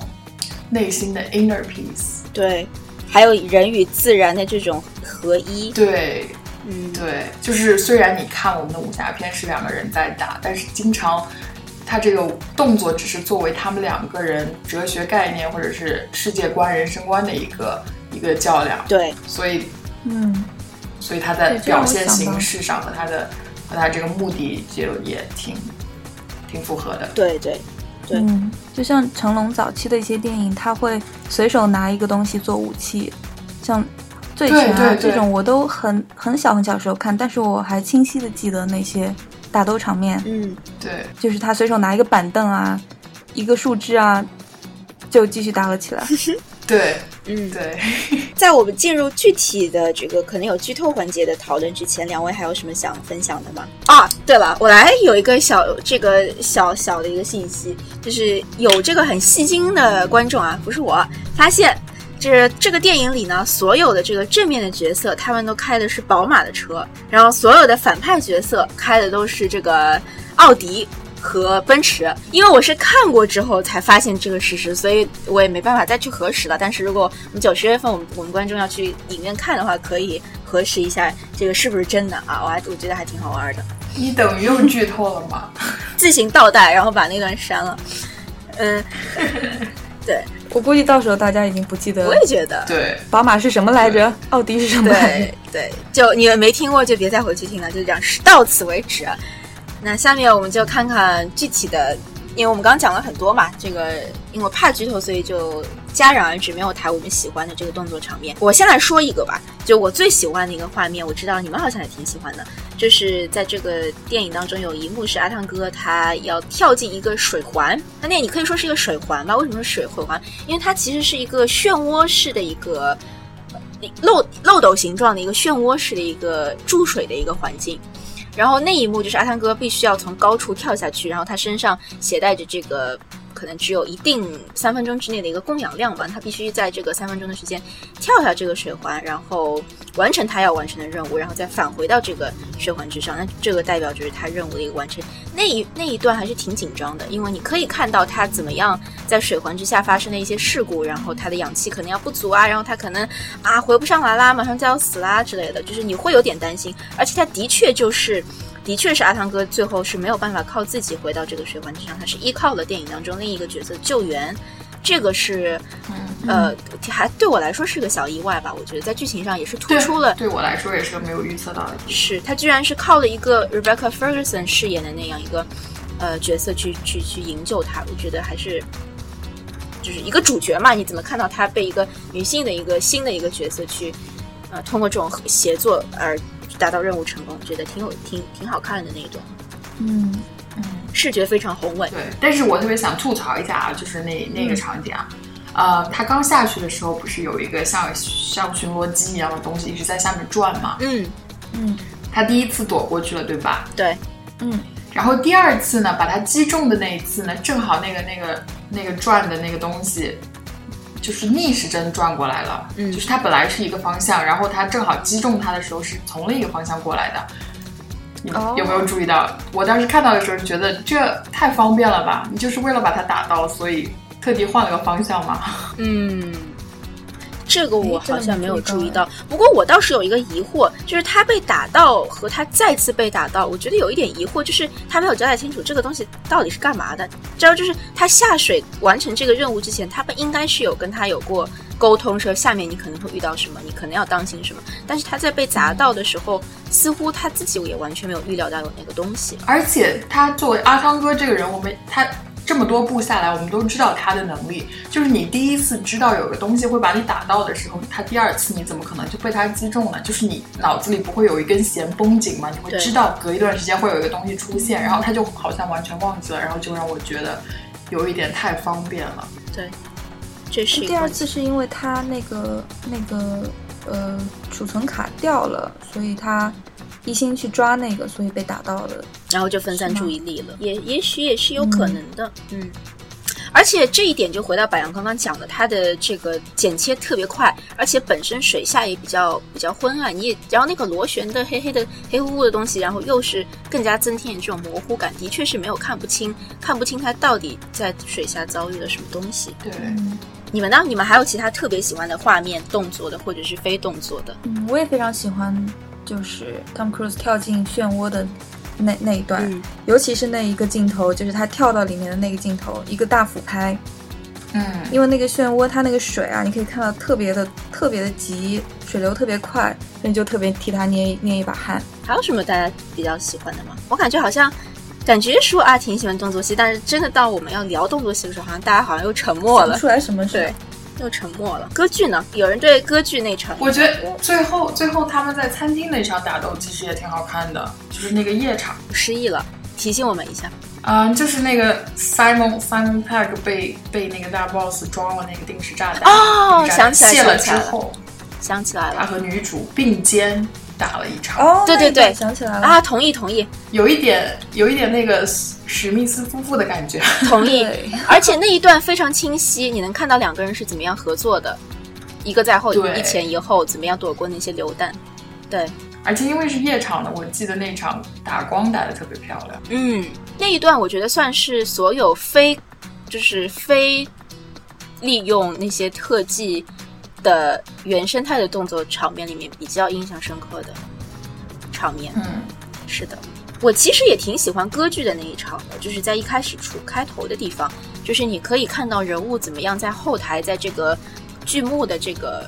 [0.69, 2.25] 内心的 inner peace。
[2.35, 2.67] 对，
[3.09, 5.73] 还有人与自然的这种合一。
[5.73, 6.27] 对，
[6.69, 11.25] 嗯，对，就是虽然你看我们的武侠片是两个人在打，但是经常
[11.87, 19.67] 他这个动作只是作为他们两个人哲学概念或者是世界观、人生观的一个一个较量，对，所以
[20.03, 20.45] 嗯，
[20.99, 23.31] 所以他在表现形式上和他的
[23.69, 25.57] 和他这个目的就也挺
[26.51, 27.09] 挺符合的。
[27.15, 27.61] 对对
[28.09, 28.19] 对。
[28.19, 33.13] 嗯，就像成龙早期的一些电影，他会随手拿一个东西做武器，
[33.63, 33.83] 像
[34.37, 35.11] 《醉拳》啊对对对。
[35.11, 39.13] 这种，我都很很小很小时候看，但是我还清晰的记得那些
[39.51, 42.81] 打斗场面，嗯，对，就是他随手拿一个板凳啊，
[43.35, 44.25] 一个树枝啊，
[45.11, 46.07] 就继续打了起来。
[46.67, 47.79] 对，嗯，对，
[48.35, 53.65] 在我们进入具体的这个可能有剧透环节的讨论之前，两位还有什么想分享的吗？
[53.87, 61.07] 啊，对了，我来有一个小这个小小的一个信息，就是有这个很戏精的观众啊，不是我，
[61.37, 61.73] 发现
[62.27, 70.01] 这这个电影里呢，所有的这个正面的角色他们都开的是宝马的车，然后所有的反派角色开的都是这个
[70.37, 70.87] 奥迪。
[71.19, 76.57] 和奔驰，因为我是看过之后才发现这个事实，所以我也没办法再去核实了。
[76.57, 82.43] 但是如果我们九十月份我们我们观众要去影院看的话，可以核实一下这个是不是真的啊？
[82.45, 83.65] 我还我觉得还挺好玩的。
[83.97, 85.51] 你等于又剧透了吗？
[85.97, 87.77] 自行倒带，然后把那段删了。
[88.59, 88.85] 嗯，
[90.07, 95.35] 对，我估计到时候大家已经不记得我也觉得，对，宝马是什么来着，奥迪是什么来着对。
[95.53, 99.05] 对，就你们没听过就别再回去听了，就这样，到此为止。
[99.83, 101.97] 那下面我们就看看具体的，
[102.37, 103.95] 因为我们刚刚讲了很多嘛，这个
[104.33, 105.65] 因为怕剧透，所以就
[105.95, 108.37] 戛然而止，没有谈我们喜欢的这个动作场面。
[108.39, 119.35] 我先来说一个吧，就我最喜欢的一个画面，我知道你们好像也挺喜欢的，就是在这个电影当中有一幕是阿汤哥他要跳进一个水环，那那你可以说是一个水环吧？
[119.35, 120.21] 为什么是水水环？
[120.47, 122.97] 因为它其实是一个漩涡式的一个。
[124.01, 127.79] 漏漏斗形状的一个漩涡式的一个注水的一个环境，
[128.37, 132.99] 然后那一幕就是阿汤哥必须要从高处跳下去，然后他身上携带着这个
[133.37, 137.61] 可能只有一定三分钟之内的一个供氧量吧，他必须在这个三分钟的时间
[138.01, 139.63] 跳下这个水环，然后
[139.97, 143.15] 完成他要完成的任务，然后再返回到这个水环之上。
[143.15, 145.05] 那这个代表就是他任务的一个完成。
[145.35, 153.07] 那一那一段还是挺紧张的，因为你可以看到他怎么样在水环之下发生的一些事故，然后他的氧气可能要不足啊，然后他可能
[153.43, 156.75] 啊回不上来啦，马上就要死啦之类的，就是你会有点担心。
[156.97, 158.25] 而且他的确就是。
[158.67, 164.35] 的确是阿汤哥最后是没有办法靠自己回到这个水环之上，他是依靠了电影当中另一个角色救援，
[164.83, 165.59] 这个是，
[166.27, 166.53] 呃，
[166.89, 168.53] 还对我来说是个小意外吧。
[168.53, 171.77] 我觉得在剧情上也是突出了，对我来说也是个没有预测到的。
[171.87, 175.47] 是他居然是靠了一个 Rebecca Ferguson 饰演的那样一个
[176.01, 178.61] 呃角色去去去营救他，我觉得还是
[179.81, 183.95] 就是一个主角嘛，你怎么看到他被一个女性的一个新的一个角色去
[184.51, 186.19] 呃，通过这种协作而
[186.59, 189.21] 达到任务成功，觉得挺有挺挺好看的那种。
[189.79, 190.13] 嗯
[190.57, 191.89] 嗯，视觉非常宏伟。
[191.91, 195.09] 对，但是我特别想吐槽一下啊，就是那那个场景啊，
[195.53, 200.79] 呃，他刚下去的时候，不是有一个像像巡逻机一样的东西一直在下面转吗？
[200.81, 201.07] 嗯
[201.53, 201.77] 嗯，
[202.13, 203.69] 他第一次躲过去了，对吧？
[203.77, 203.97] 对，
[204.41, 204.59] 嗯，
[204.93, 210.17] 然后第二次呢，把他击中的那一次呢，正好那个那个那个转的那个东西。
[211.07, 217.27] 就是逆时针转过来了，嗯就是它本来是一个方向，然后它正好击中它的时候是从另一个方向过来的。
[218.57, 219.31] 有没有注意到？
[219.53, 222.29] 我当时看到的时候就觉得这太方便了吧？
[222.33, 223.89] 你就是为了把它打到，所以
[224.21, 225.43] 特地换了个方向吗？
[225.79, 226.33] 嗯，
[227.49, 229.09] 这个我好像没有注意到。
[229.29, 237.09] 不过我倒是有一个疑惑，就是他被打到和他再次被打到，我觉得有一点疑惑，就是他没有交代清楚这个东西到底是干嘛的。
[237.39, 244.63] 知道，就是他下水完成这个任务之前，他们应该是有跟他有过沟通，说下面你可能会遇到什么，你可能要当心什么。
[244.87, 249.37] 但是他在被砸到的时候，似乎他自己也完全没有预料到有那个东西。
[249.47, 252.07] 而且他作为阿汤哥这个人，我们他
[252.47, 254.69] 这么多步下来，我们都知道他的能力。
[254.89, 260.01] 就是你第一次知道有个东西会把你打到的时候，他第二次你怎么可能就被他击中呢？
[260.03, 262.49] 就是你脑子里不会有一根弦绷紧吗？
[262.51, 267.43] 你会知道隔一段时间会有一个东西出现，然后他就好像完全忘记了，然后就让我觉得
[267.91, 269.27] 有一点太方便了。
[269.53, 269.69] 对，
[270.49, 273.43] 这是第二次是因为他那个那个
[273.91, 274.17] 呃
[274.53, 276.53] 储存卡掉了，所以他
[277.05, 279.05] 一心去抓那个，所以被打到了。
[279.31, 282.71] 然后就分散注意力了，也也许也是有可能的，嗯。
[283.53, 299.55] 而且这一点就回到百阳刚刚讲的，它的这个剪切特别快，而且本身水下也比较比较昏暗，你也然后那个螺旋的黑黑的黑乎乎的东西，然后又是更加增添这种模糊感，的确是没有看不清，看不清它到底在水下遭遇了什么东西。
[299.63, 300.19] 对，嗯
[300.53, 300.83] 你们呢？
[300.87, 304.37] 你们还有其他特别喜欢的画面、动作的，或者是非动作的？
[304.43, 305.67] 嗯，我也非常喜欢，
[306.05, 308.27] 就是 Tom Cruise 跳进漩涡的
[308.79, 313.77] 那那一段，嗯尤其是那一个镜头，就是他跳到里面的那个镜头，一个大俯拍，
[314.53, 321.83] 嗯，因为那个漩涡它那个水啊，你可以看到特别的特别的急，水流特别快，所以就特别替他捏捏一把汗。
[322.05, 323.77] 还有什么大家比较喜欢的吗？
[323.89, 324.53] 我感觉好像，
[325.05, 330.55] 感觉说啊挺喜欢动作戏，但是真的到我们要聊动作戏的时候，好像大家好像又沉默了想不，出来什么水对，
[330.99, 331.69] 又沉默了。
[331.75, 332.25] 歌剧呢？
[332.35, 338.77] 有人对歌剧那场，我觉得最后最后他们在餐厅那场打斗其实也挺好看的，就是那个夜场。
[338.93, 339.45] 失忆了，
[339.77, 340.51] 提醒我们一下。
[340.89, 347.93] 嗯，就是那个 Simon Simon Pegg 被被那个大 boss 装了那个定时炸弹，哦想起来了之后，
[348.41, 350.47] 想起来了他和女主并肩
[350.79, 357.01] 打了一场，哦，对对对想起来了啊，同意同意有一点有一点那个史史密斯夫妇的感觉。
[357.29, 357.67] 同意，
[358.07, 361.57] 而且那一段非常清晰，你能看到两个人是怎么样合作的，
[362.25, 364.93] 一个在后，对一前一后，怎么样躲过那些流弹。
[365.49, 365.67] 对，
[366.05, 369.63] 而且因为是夜场的，我记得那场打光打的特别漂亮。
[369.71, 370.05] 嗯，
[370.39, 372.59] 那一段我觉得算是所有非，
[373.09, 374.07] 就是非
[375.01, 376.65] 利用那些特技
[377.27, 380.73] 的原生态的动作场面里面比较印象深刻的
[381.73, 382.13] 场面。
[382.15, 382.23] 嗯，
[382.87, 383.19] 是的，
[383.61, 387.69] 我其实也挺喜欢歌剧的那一场的，就是在一开始出开头的地方，
[388.05, 390.97] 就是你可以看到人物怎么样在后台，在这个
[391.45, 392.47] 剧目的这个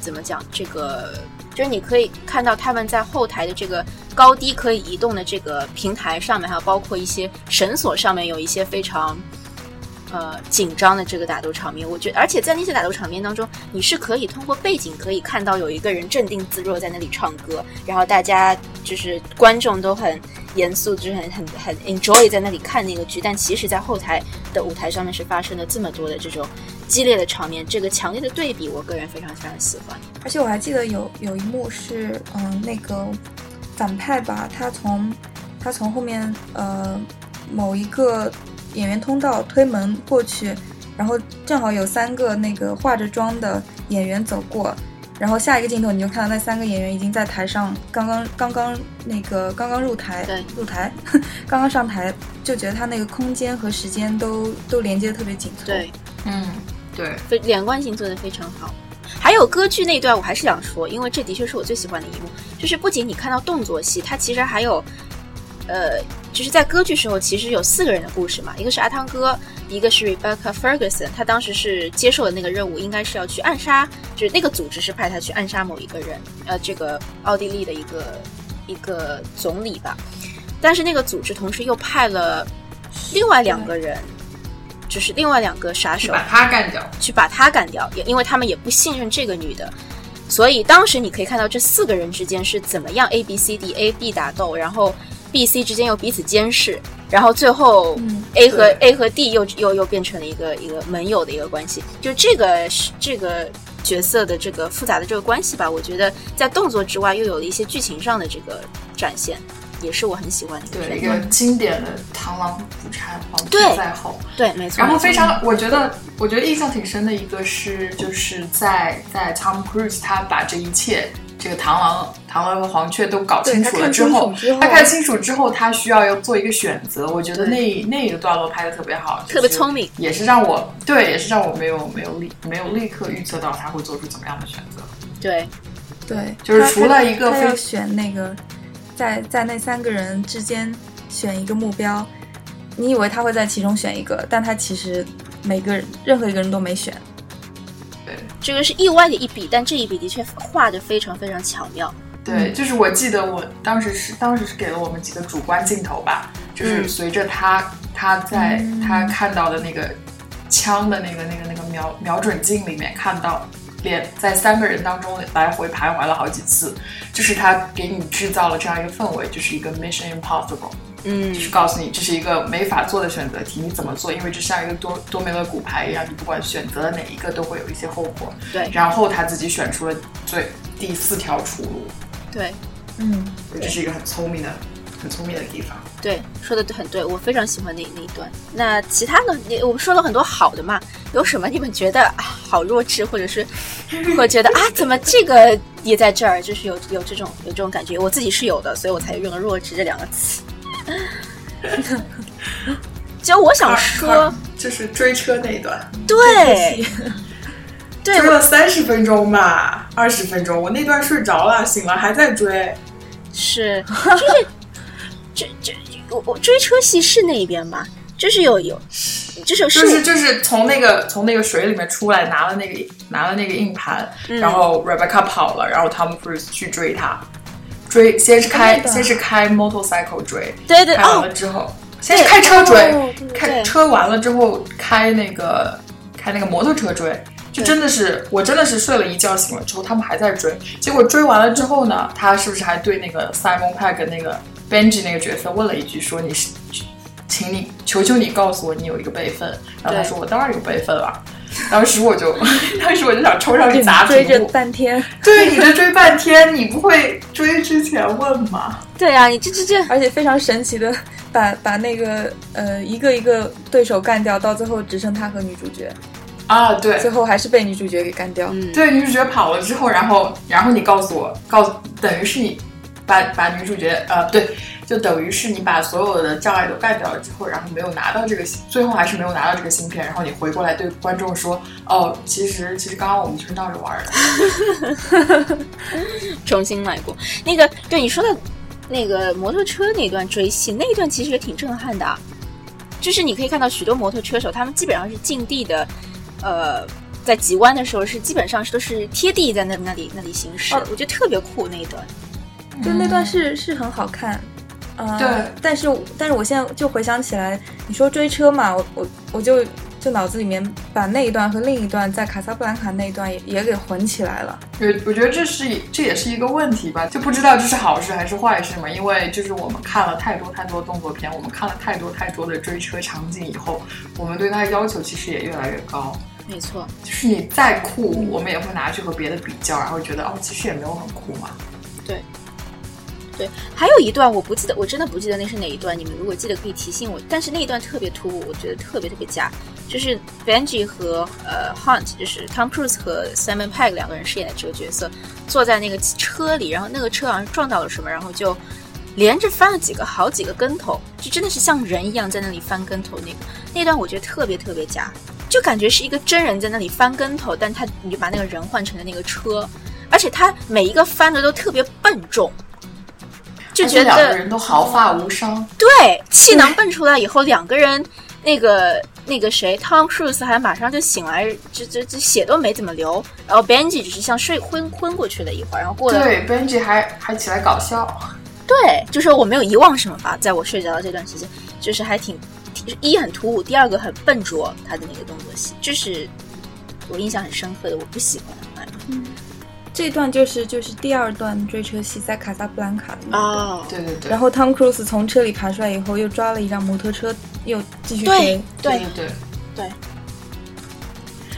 [0.00, 1.14] 怎么讲，这个
[1.54, 9.16] 就是你可以看到他们在后台的这个高低可以移动的这个平台上面，还有包括一些绳索上面有一些非常。
[10.16, 20.18] 呃，紧张的这个打斗场面，我觉得，而且在那些打斗场面当中，你是可以通过背景可以看到有一个人镇定自若在那里唱歌，然后大家就是观众都很
[20.54, 24.22] 严肃，就是很很很 enjoy 在那里看那个剧，但其实，在后台
[24.54, 26.48] 的舞台上面是发生了这么多的这种
[26.88, 30.00] 激烈的场面，这个强烈的对比，我个人非常非常喜欢。
[30.24, 33.06] 而且我还记得有有一幕是，嗯，那个
[33.76, 35.12] 反派吧，他从
[35.60, 36.98] 他从后面呃
[37.52, 38.32] 某一个
[38.76, 40.54] 演员通道推门过去，
[40.96, 44.74] 然后正好有三个那个化着妆的演员走过，
[45.18, 50.92] 然后下一个镜头你就看到那三个演员已经在台上，刚刚刚刚那个刚刚入台，对入台，
[51.48, 52.12] 刚刚上台，
[52.44, 55.66] 就觉得他那个空间和时间都都连接的特别紧凑。
[55.66, 55.90] 对，
[56.26, 56.46] 嗯，
[56.94, 58.72] 对，非连贯性做的非常好。
[59.18, 64.82] 还有歌剧那段，我还是想说，因为这的确是我最喜欢的一幕，就是不仅你看到动作戏，它其实还有，
[65.66, 65.98] 呃，
[66.36, 69.36] 就是在歌剧时候，其实有四个人的故事嘛，一个是阿汤哥，
[69.70, 78.20] 一个是 Rebecca Ferguson，他当时是接受的那个任务，应该是要去暗杀，就是那个组织是派他去暗杀某一个人，呃，这个奥地利的一个
[78.66, 79.96] 一个总理吧，
[80.60, 82.46] 但是那个组织同时又派了
[83.14, 83.98] 另外两个人，
[84.90, 86.86] 就是另外两个杀手把他干掉。
[87.00, 89.72] 去把他干掉，也因为他们也不信任这个女的。
[90.28, 94.94] 所以当时你可以看到这四个人之间是怎么样 A B C D A B 打斗，然后
[95.36, 96.80] B C 之间又彼此监视，
[97.10, 98.00] 然后最后
[98.32, 101.84] A 和 A 和 D 又又又变成了一个一个盟友的一个关系。
[102.00, 103.46] 就这个是这个
[103.84, 108.62] 角色的这个复杂的这个关系吧，我觉得在动作之外又有了一些剧情上的这个
[108.96, 109.36] 展现。
[109.82, 114.18] 也是我很喜欢的对一个经典的螳螂捕蝉，黄雀在后。
[114.34, 114.78] 对，没错。
[114.78, 127.06] 然后非常，我觉得，我觉得印象挺深的一个是，就是在在 Tom Cruise 他把这一切，这个螳螂、螳螂和黄雀都搞清楚了之后，他看清楚之后，他需要要做一个选择。
[127.08, 134.82] 我觉得那那个段落拍的特别好，特别聪明，也是让我对，也是让我没有没有立没有立刻预测到他会做出怎么样的选择。
[135.20, 135.48] 对，
[136.06, 138.34] 对，就是除了一个非选那个。
[138.96, 140.74] 在在那三个人之间
[141.10, 142.02] 选一个目标，
[142.78, 145.04] 你以为他会在其中选一个，但他其实
[145.42, 146.94] 每个人任何一个人都没选。
[148.46, 151.92] 对，这个是意外的一笔，但这一笔的确画的非常非常巧妙。
[152.24, 159.90] 对，就是我记得我当时是当时是给了我们几个主观镜头吧，就是随着他他在他看到的那个
[160.48, 163.46] 枪的那个那个那个瞄瞄准镜里面看到。
[164.18, 166.74] 在三个人当中来回徘徊了好几次，
[167.12, 170.72] 就是他给你制造了这样一个氛围，就是一个 Mission Impossible，
[171.06, 174.12] 嗯，就是告诉你这是一个没法做的选择题，你怎么做？
[174.12, 178.34] 因为这像一个多多面的骨牌一样，你不管选择了哪一个，都会有一些后果。
[178.52, 179.94] 对，然后他自己选出了
[180.26, 180.48] 最
[180.78, 181.86] 第四条出路。
[182.32, 182.52] 对，
[182.98, 183.24] 嗯，
[183.60, 184.52] 这是一个很聪明的。
[184.98, 188.32] 很聪明的地方，对，说的很对，我非常喜欢那那一段。
[188.54, 190.80] 那其他的，你我们说了很多好的嘛，
[191.12, 193.46] 有什么你们觉得啊好弱智，或者是
[194.16, 200.40] 会觉得啊怎么这个也在这儿，就是有有这种有这种感觉，我自己是有的，所以我才用了弱智这两个词。
[203.22, 206.84] 就我想说，就是追车那一段，对，
[208.04, 212.74] 追了三十分钟吧，二十分钟，我那段睡着了，醒了还在追，
[213.32, 213.84] 是。
[213.84, 214.46] 就是。
[215.34, 215.72] 这这
[216.08, 217.86] 我我追车戏是那一边吧？
[218.16, 218.80] 就是有有，
[219.44, 227.20] 就是就是就是从那个从那个水里面出来，拿了那个拿了那个硬盘，然后 Rebecca 跑了，然后 Tom Cruise 去追他，
[227.88, 235.78] 追先是开先是开 motorcycle 追，对对，开完了之后先是开车追，开车完了之后开那个
[236.16, 237.22] 开那个摩托车追，
[237.52, 244.38] 就真的是我真的是睡了一觉醒了之后他们还在追，结果追完了之后呢，他是不是还对那个 Simon Pegg 那个。
[244.68, 246.48] Benji 那个角色问了一句，说：“你是，
[247.28, 249.48] 请你求求你告诉我，你有一个备份。”
[249.80, 251.22] 然后他说：“我当然有备份了。”
[251.70, 252.32] 当时我就，
[252.80, 258.78] 当时我就想冲上去砸追着半天，对你这追半天，你不会追之前问吗？
[258.98, 260.94] 对啊，你这这这，而且非常神奇的，
[261.32, 265.92] 把把那个呃一个一个对手干掉，到最后只剩他和女主角
[266.46, 268.52] 啊，对，最后还是被女主角给干掉。
[268.72, 272.58] 对，女主角跑了之后，然后然后你告诉我，告诉等于是你。
[273.08, 274.48] 把把女主角呃对，
[274.86, 285.58] 就等于是你把所有的障碍都干掉了之后，然后没有拿到这个，最后还是没有拿到这个芯片，然后你回过来对观众说，哦，其实其实刚刚我们就是闹着玩的，
[286.46, 287.16] 重新来过。
[287.44, 288.36] 那个对你说的，
[288.88, 292.18] 那个摩托车那段追戏，那一段其实也挺震撼的，
[293.00, 295.88] 就是你可以看到许多摩托车手，他们基本上是近地的，
[296.42, 296.86] 呃，
[297.24, 302.06] 在急弯的时候是基本上是都是贴地在那那里那里行驶，我觉得特别酷那一段。
[302.84, 304.38] 就那段是是很好看，
[304.96, 305.28] 呃，对，
[305.60, 309.64] 但是但是我现在就回想起来，你说追车嘛，我我我就
[310.00, 310.62] 就脑子里面
[310.94, 314.58] 把那一段和另一段在卡萨布兰卡那一段也也给混起来了。
[314.78, 318.88] 对我觉得这是这也是一个问题吧，就不知道这是好事还是坏事嘛。
[318.88, 323.82] 因为就是我们看了太多太多动作片，我们看了太多太多的追车场景以后，
[324.16, 326.16] 我们对它的要求其实也越来越高。
[326.48, 331.50] 没错，就是你再酷，我们也会拿去和别的比较，然后觉得哦，其实也没有很酷嘛。
[332.06, 332.22] 对。
[333.36, 335.98] 对，还有一段我不记得，我真的不记得那是哪一段。
[335.98, 337.20] 你们如果记得可以提醒我。
[337.28, 339.50] 但是那一段特别突兀，我觉得特别特别假。
[339.88, 345.08] 就是 Benji 和呃 Hunt，就是 Tom Cruise 和 Simon Pegg 两个人饰演的这个角色，
[345.46, 348.56] 坐在那个车里，然后那个车好像撞到了什么，然后就
[349.14, 353.16] 连着翻了几个好几个跟头，就真的是像人一样在那里翻跟头。
[353.20, 353.36] 那个
[353.72, 355.12] 那段我觉得特别特别假，
[355.48, 359.68] 就感觉是一个真人在那里翻跟头，但他你就把那个人换成了那个车，
[360.10, 362.52] 而且他每一个翻的都特别笨重。
[363.76, 368.02] 就觉得两个人都毫发无伤，对，气囊蹦出来以后，两个人
[368.42, 378.08] 那个那个谁，Tom Cruise 还马上就醒来，这这这血都没怎么流，然后 Benji 只是像睡昏昏过去了一会儿，然后过了，对，Benji 还还起来搞笑，
[378.66, 381.46] 对，就是我没有遗忘什么吧，在我睡着的这段时间，
[381.78, 382.38] 就是还挺
[383.02, 386.26] 一很突兀，第二个很笨拙，他的那个动作戏，这是
[387.10, 388.40] 我印象很深刻的，我不喜
[388.74, 388.92] 欢的。
[389.96, 393.42] 这段就是就是第二段追车戏，在卡萨布兰卡的那段。
[393.42, 397.34] 哦，对对对，然后汤姆·克鲁斯从车里爬出来以后，又抓了一辆摩托车，
[397.64, 398.62] 又继续对追。
[398.82, 398.98] 对。
[398.98, 399.26] 对
[399.74, 399.90] 对。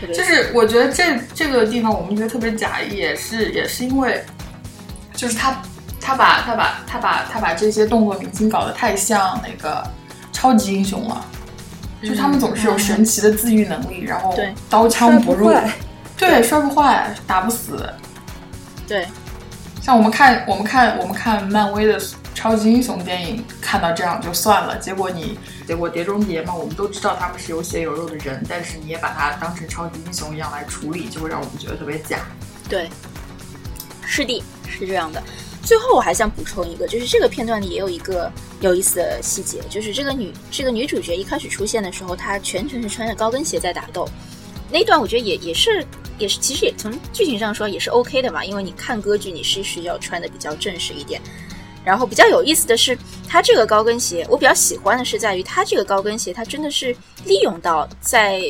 [0.00, 4.24] 对，就是我觉得这这个地方我们觉得特别假，也是也是因为，
[5.14, 5.60] 就是他
[6.00, 9.84] 他把他把他把他把这些动作明星搞得太像那个
[10.32, 11.26] 超级英雄了。
[12.04, 14.32] 就他们总是有神奇的自愈能力，然后
[14.70, 15.52] 刀枪不入，
[16.16, 17.84] 对，摔不坏，打不死。
[18.88, 19.06] 对
[19.82, 22.00] 像我们看我们看我们看漫威的
[22.34, 24.76] 超级英雄电影，看到这样就算了。
[24.78, 32.18] 结果你结果碟中谍嘛，我们都知道他们是有血有肉的人，但是你也把它当成超级英雄一样来处理，就会让我们觉得特别假。
[32.68, 32.88] 对，
[34.06, 35.22] 是的，是这样的。
[35.62, 38.30] 最后我还想补充一个，就是这个片段里也有一个
[38.60, 44.08] 有意思的细节，就是这个女这个女主角一开始出现的时候，她全程是穿着高跟鞋在打斗，
[44.70, 45.84] 那一段我觉得也也是
[46.18, 51.20] 也是其实也从剧情上说也是 OK 的嘛，因为你看歌剧你是需要穿的比较正式一点。
[51.84, 56.94] 然后比较有意思的是，它这个高跟鞋，我比较喜欢的是在于它这个高跟鞋，它真的是
[57.24, 58.42] 利用到在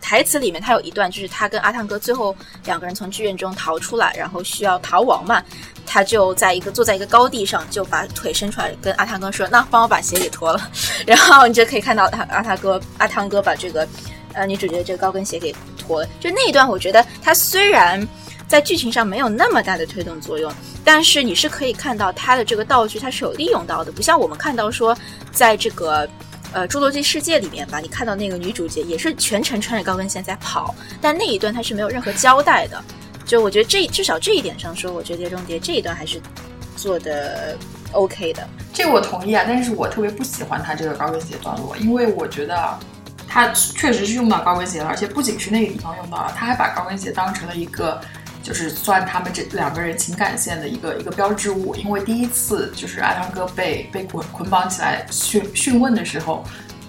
[0.00, 5.40] 台词里面，它有一段就是他跟阿汤哥最后两个人从剧院中逃出来，然后需要逃亡嘛，
[5.86, 10.70] 他就在一个坐在一个高地上，就把腿伸出来跟阿汤哥说：“那帮我把鞋给脱了。”
[11.06, 13.86] 然后你就可以看到他阿汤哥阿汤哥把这个
[14.32, 15.54] 呃女主角这个高跟鞋给
[15.90, 16.08] 脱了。
[16.20, 18.06] 就那一段，我觉得它虽然
[18.46, 20.52] 在剧情上没有那么大的推动作用，
[20.84, 24.96] 但是你是可以看到它的这个道具它是有利用到的，不像我们看到说
[25.32, 26.08] 在这个。
[26.52, 32.82] 呃，《侏罗纪世界》里面吧，你看到那个女主角也是全程穿着高跟鞋在跑，但那一段她是没有任何交代的。
[33.24, 36.20] 就我觉得这至少这一点上说，我觉得《碟中谍》这一段还是
[36.74, 37.56] 做的
[37.92, 38.48] OK 的。
[38.72, 42.76] 这个我同意啊，但是我特别不喜欢它这个高跟鞋段落，因为我觉得
[43.30, 47.98] 他确实是用到高跟鞋了，而且不仅是那个地方用到了，他还把高跟鞋当成了一个。
[48.42, 56.42] 就是算他们这两个人情感线的一个一个标志物，因为第一次就是阿汤哥被被捆捆绑起来讯讯问的时候，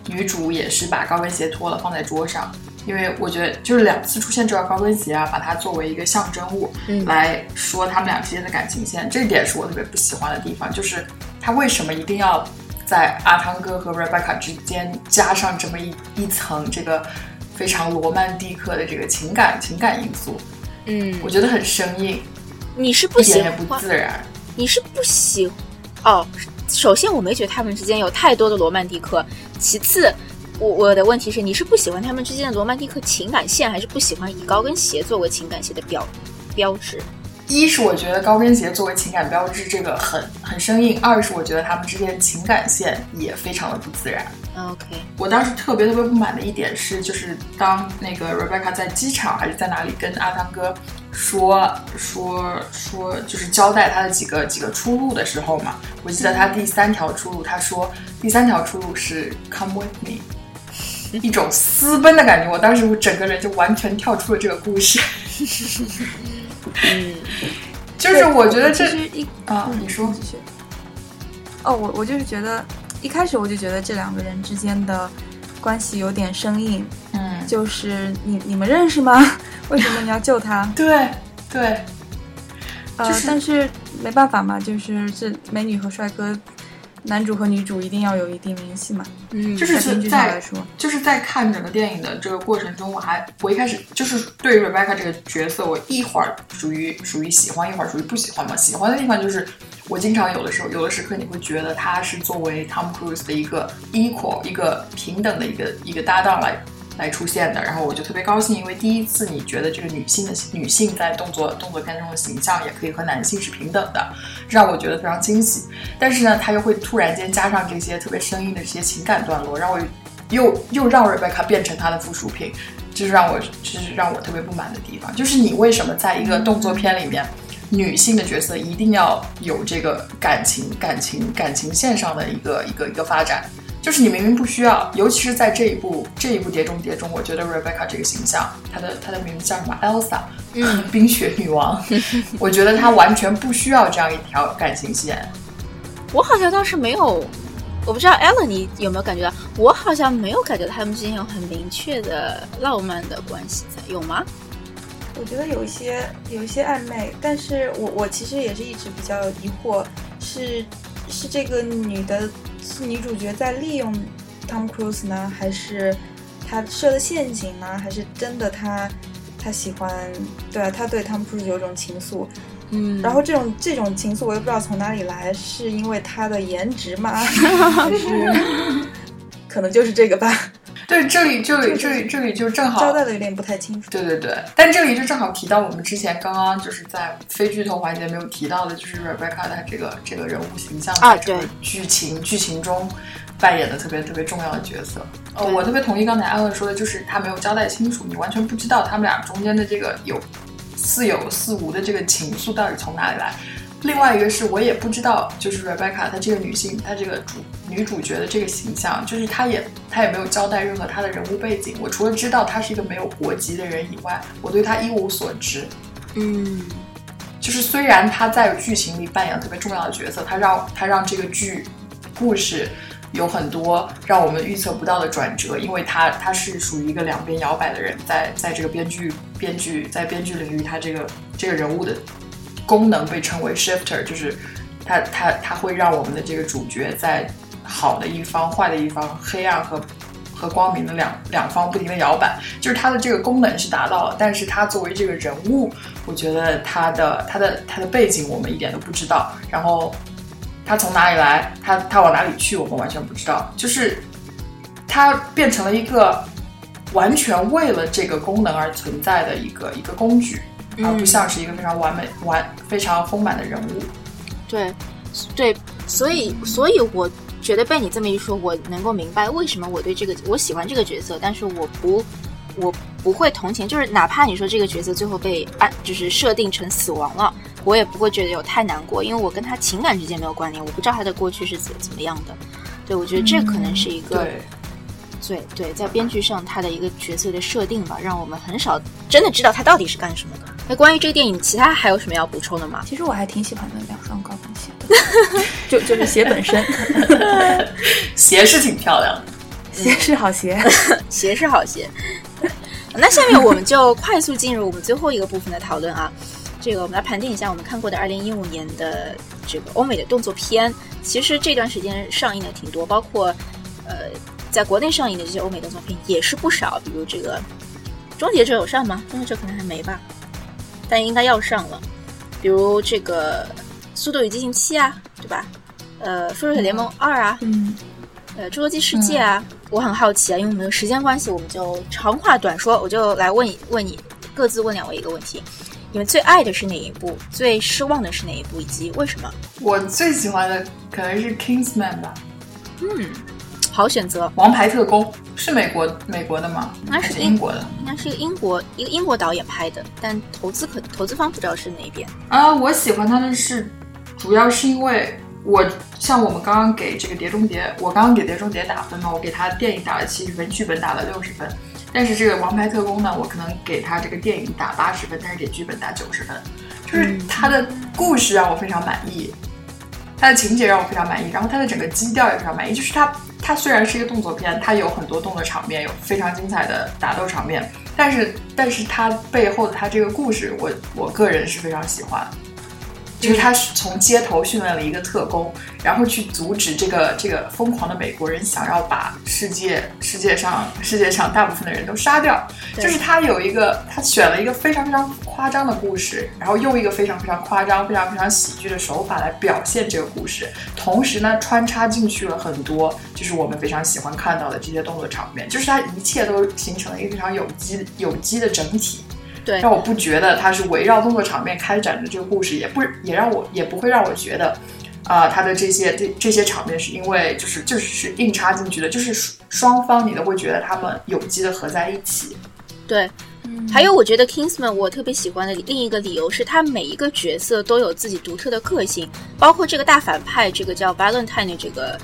[0.08, 2.50] 女主也是把高跟鞋脱了放在桌上，
[2.86, 6.72] 因为我觉得就是两次出现这双高跟鞋啊，把它作为一个象征物
[7.06, 11.06] 来说他们俩之间的感情线，这点是我特别不喜欢的地方，就是
[11.42, 12.48] 他为什么一定要
[12.92, 17.02] 在阿汤哥和 Rebecca 之间加上这么一一层这个
[17.56, 20.36] 非常罗曼蒂克的这个情感情感因素？
[20.88, 22.22] 嗯，我觉得很生硬，
[22.76, 23.80] 你是不喜一点也不欢？
[23.80, 24.22] 自然。
[24.58, 25.50] 你是不喜
[26.04, 26.28] 哦？
[26.68, 29.26] 首先，我没觉得他们之间有太多的罗曼蒂克。
[29.58, 30.14] 其次，
[30.60, 36.06] 我我的问题是，你是不喜欢他们之间的罗曼蒂克情感线，还是不喜欢以高跟鞋作为情感线的标
[36.54, 37.02] 标志？
[37.52, 44.26] 一是我觉得高跟鞋作为情感标志，这个很很生硬；二是我觉得他们之间情感线也非常的不自然。
[44.56, 44.86] OK，
[45.18, 50.74] 我当时特别特别不满的一点是，就是当那个 Rebecca 在机场还是在哪里跟阿汤哥
[51.12, 57.92] 说说说，就是交代他的几个几个出路的时候嘛，我记得他第三条出路，他说
[58.22, 60.22] 第三条出路是 Come with me，
[61.22, 62.50] 一种私奔的感觉。
[62.50, 65.02] 我当时我整个人就完全跳出了这个故事。
[66.84, 67.14] 嗯，
[67.98, 70.38] 就是我觉得这其实一啊，嗯你说继续。
[71.64, 72.64] 哦，我我就是觉得
[73.02, 75.10] 一开始我就觉得这两个人之间的
[75.60, 79.20] 关系有点生硬，嗯，就是你你们认识吗？
[79.70, 80.66] 为什么你要救他？
[80.76, 81.08] 对
[81.52, 81.80] 对，
[82.98, 83.70] 呃，就是但是
[84.04, 86.36] 没办法嘛，就是这美女和帅哥，
[87.04, 89.04] 男主和女主一定要有一定联系嘛。
[89.32, 89.80] 嗯，就是
[90.10, 98.56] 在来说，就是在看整个电影的这个过程中，我还我一开始就是对 Rebecca 这个角色，我一会儿属于属于喜欢，一会儿属于不喜欢嘛。
[98.56, 99.48] 喜欢的地方就是
[99.88, 106.62] 我经常有的时候，有的时刻你会觉得他是作为 Tom Cruise 的一个 equal 一个平等的一个一个搭档来
[107.02, 114.14] 来出现的，然后我就特别高兴，因为第一次你觉得这个女性的女性在动作动作片中的形象也可以和男性是平等的，
[114.48, 115.64] 让我觉得非常惊喜。
[115.98, 119.80] 但是呢，他又会突然间加上这些特别生硬的这些情感段落，让我
[120.30, 122.54] 又又让 Rebecca 变成他的附属品，
[122.94, 125.12] 这是让我这是让我特别不满的地方。
[125.16, 127.26] 就是你为什么在一个动作片里面，
[127.72, 133.44] 女性的角色一定要有这个感情、感情、感情线上的一个一个一个发展？
[133.82, 140.20] 就是你明明不需要，尤其是在这一部这一部《碟中谍》中，我觉得 Rebecca 这个形象，她的她的名字叫什么？Elsa，
[140.54, 141.84] 嗯， 冰雪女王，
[142.38, 145.28] 我觉得她完全不需要这样一条感情线。
[146.14, 147.26] 我好像倒是没有，
[147.88, 154.24] 我不知道 Ellen 你有没有感觉到，我好像没有感觉到他们之间有很明确的浪漫的关系在，有吗？
[155.20, 159.84] 我觉得有一些有一些暧昧，但是我我其实也是一直比较疑惑，
[160.20, 160.64] 是
[161.10, 162.30] 是这个女的
[162.62, 163.94] 是女主角在利用
[164.48, 165.96] Tom Cruise 呢，还是
[166.48, 168.90] 她设的陷阱呢，还是真的她
[169.44, 169.92] 他喜欢，
[170.52, 172.28] 对啊，他对 Tom Cruise 有种情愫，
[172.70, 177.12] 嗯，然后这种这种情愫我也不知道从哪里来，是因为他的颜值吗？
[177.18, 178.32] 还是
[179.48, 180.32] 可能就是这个吧？
[180.92, 183.90] 对，这里这里这里这里就正好交代的有点不太清楚。
[183.90, 192.90] 对对对，但这里就正好提到我们之前刚刚就是在非剧透环节没有提到的，就是 Rebecca 她这个这个人物形象啊对剧情剧情中
[193.40, 195.00] 扮演的特别特别重要的角色。
[195.34, 200.20] 呃，对我特别同意刚才安乐说的，就是他没有交代清楚，你完全不知道他们俩中间的这个有
[200.76, 203.34] 似有似无的这个情愫到底从哪里来。
[203.84, 211.76] 另外一个是我也不知道，就是 Rebecca 她这个女性，她这个主女主角的这个形象，就是她也她也没有交代任何她的人物背景。
[211.82, 215.68] 我除了知道她是一个没有国籍的人以外，我对她一无所知。
[216.14, 216.62] 嗯，
[217.40, 221.66] 就是虽然她在剧情里扮演特别重要的角色，她让她让这个剧
[222.20, 222.70] 故事
[223.14, 231.96] 有很多让我们预测不到的转折，因为她她是属于一个两边摇摆的人，在在这个编剧编剧在编剧领域，她这个这个人物的
[232.72, 234.34] 功能被称为 shifter，就是
[234.86, 237.30] 他他他会让我们的这个主角在
[237.66, 239.82] 好的一方、坏的一方、黑暗和
[240.34, 245.70] 和光明的两两方不停的摇摆，就是他的这个功能是达到了，但是他作为这个人物，
[246.06, 249.94] 我觉得他的他的他的背景我们一点都不知道，然后
[250.66, 254.02] 他从哪里来，他他往哪里去，我们完全不知道，就是
[254.88, 256.24] 他变成了一个
[256.94, 260.42] 完全为了这个功能而存在的一个一个工具。
[260.84, 263.84] 而不像是一个非常完美、完非常丰满的人物。
[264.48, 264.74] 对，
[265.36, 265.56] 对，
[265.88, 267.10] 所以，所以我
[267.42, 272.04] 觉得被你这么一说，我能够明白为什么我对这个我喜欢这个角色，但是我不，
[272.56, 282.36] 我不会同情，就是哪怕你说这个角色最后被按就是设定成死亡了，我也不会觉得有太难过，因为我跟他情感之间没有关联，我不知道他的过去是怎怎么样的。
[282.86, 284.18] 对，我觉得这可能是一个。
[284.18, 284.42] 对，
[285.28, 290.52] 对对，在编剧上他的一个角色的设定吧，让我们很少真的知道他到底是干什么的。
[290.68, 292.84] 那关于这个电影，其他还有什么要补充的吗？
[292.86, 296.66] 其实我还挺喜欢那两双高跟鞋的， 就就是鞋本身，
[298.16, 299.24] 鞋是挺漂亮的。
[299.72, 300.62] 鞋是好鞋。
[301.10, 301.90] 鞋是好鞋。
[302.94, 306.12] 那下面我们就快速进入我们最后一个部分的讨论啊。
[306.60, 309.16] 这个我们来盘点一下我们看过的二零一五年的
[309.48, 310.74] 这个欧美的动作片。
[311.02, 313.34] 其实这段时间上映的挺多，包括
[313.88, 314.10] 呃
[314.52, 317.40] 在国内上映的这些欧美动作片也是不少，比如这个
[318.20, 319.02] 《终结者》有上吗？
[319.12, 320.00] 《终结者》可能还没吧，
[320.90, 321.82] 但应该要上了。
[322.42, 323.46] 比如这个
[323.96, 325.46] 《速度与激情七》啊，对吧？
[326.00, 327.76] 呃，《复仇者联盟二》啊，嗯，
[328.36, 334.00] 呃，《侏罗纪世界》啊，我很好奇啊，因为我们的时间关系，我们就长话短说，我就来问问你，
[334.34, 335.42] 各自问两位一个问题：
[335.92, 337.16] 你们最爱的是哪一部？
[337.30, 338.60] 最失望的是哪一部？
[338.60, 339.32] 以及为什么？
[339.62, 342.14] 我最喜欢的可能是 Kingsman 吧，
[342.80, 343.10] 嗯，
[343.72, 345.04] 好选择，《王牌特工》
[345.36, 346.74] 是美国美国的吗？
[346.86, 347.66] 应该是是英国的？
[347.80, 352.08] 应该是一个英国一个英国导演拍的，但投资可投资方不知道是哪边。
[352.28, 353.72] 啊，我喜欢它的是，
[354.18, 355.66] 主要是因为我
[355.98, 361.50] 像我们刚刚给这个《碟中谍》，我刚刚给《碟中谍》打分嘛，我给他电影打了七十分，剧本打了六十分。
[361.94, 366.36] 但是这个《王牌特工》呢，我可能给他这个电影打八十分，但是给剧本打九十分。
[366.86, 367.66] 就是他的
[367.96, 369.34] 故事让我非常满意，
[370.18, 372.74] 他的情节让我非常满意，然后他的整个基调也非常满意。
[372.74, 373.12] 就是它，
[373.52, 382.26] 它虽然是一个动作片，它有很多动作场面，有非常精彩的打斗场面，但是，但是它背后的它这个故事，我我个人是非常喜欢。
[383.22, 385.54] 就是他是从街头训练了一个特工，
[385.84, 392.46] 然后去阻止这个这个疯狂的美国人想要把世界世界上世界上大部分的人都杀掉。
[392.78, 409.04] 就是他有一个，他选了一个非常非常夸张的故事，然后用一个非常非常夸张、非常非常喜剧的手法来表现这个故事，同时呢穿插进去了很多就是我们非常喜欢看到的这些动作场面，就是他一切都形成了一个非常有机有机的整体。
[409.46, 409.60] 对。
[409.60, 414.58] 让我不觉得它是围绕动作场面开展的这个故事，也不也让我也不会让我觉得，
[415.06, 422.38] 啊、它的这些这这些场面是因为就是就是是硬插进去的，就是双方你都会觉得他们有机的合在一起。
[422.88, 423.10] 对，
[423.72, 431.98] 还有我觉得 Kingsman 我特别喜欢的另一个理由是，他每一个角色都有自己独特的个性，包括这个大反派，这个叫 Valentine 的这个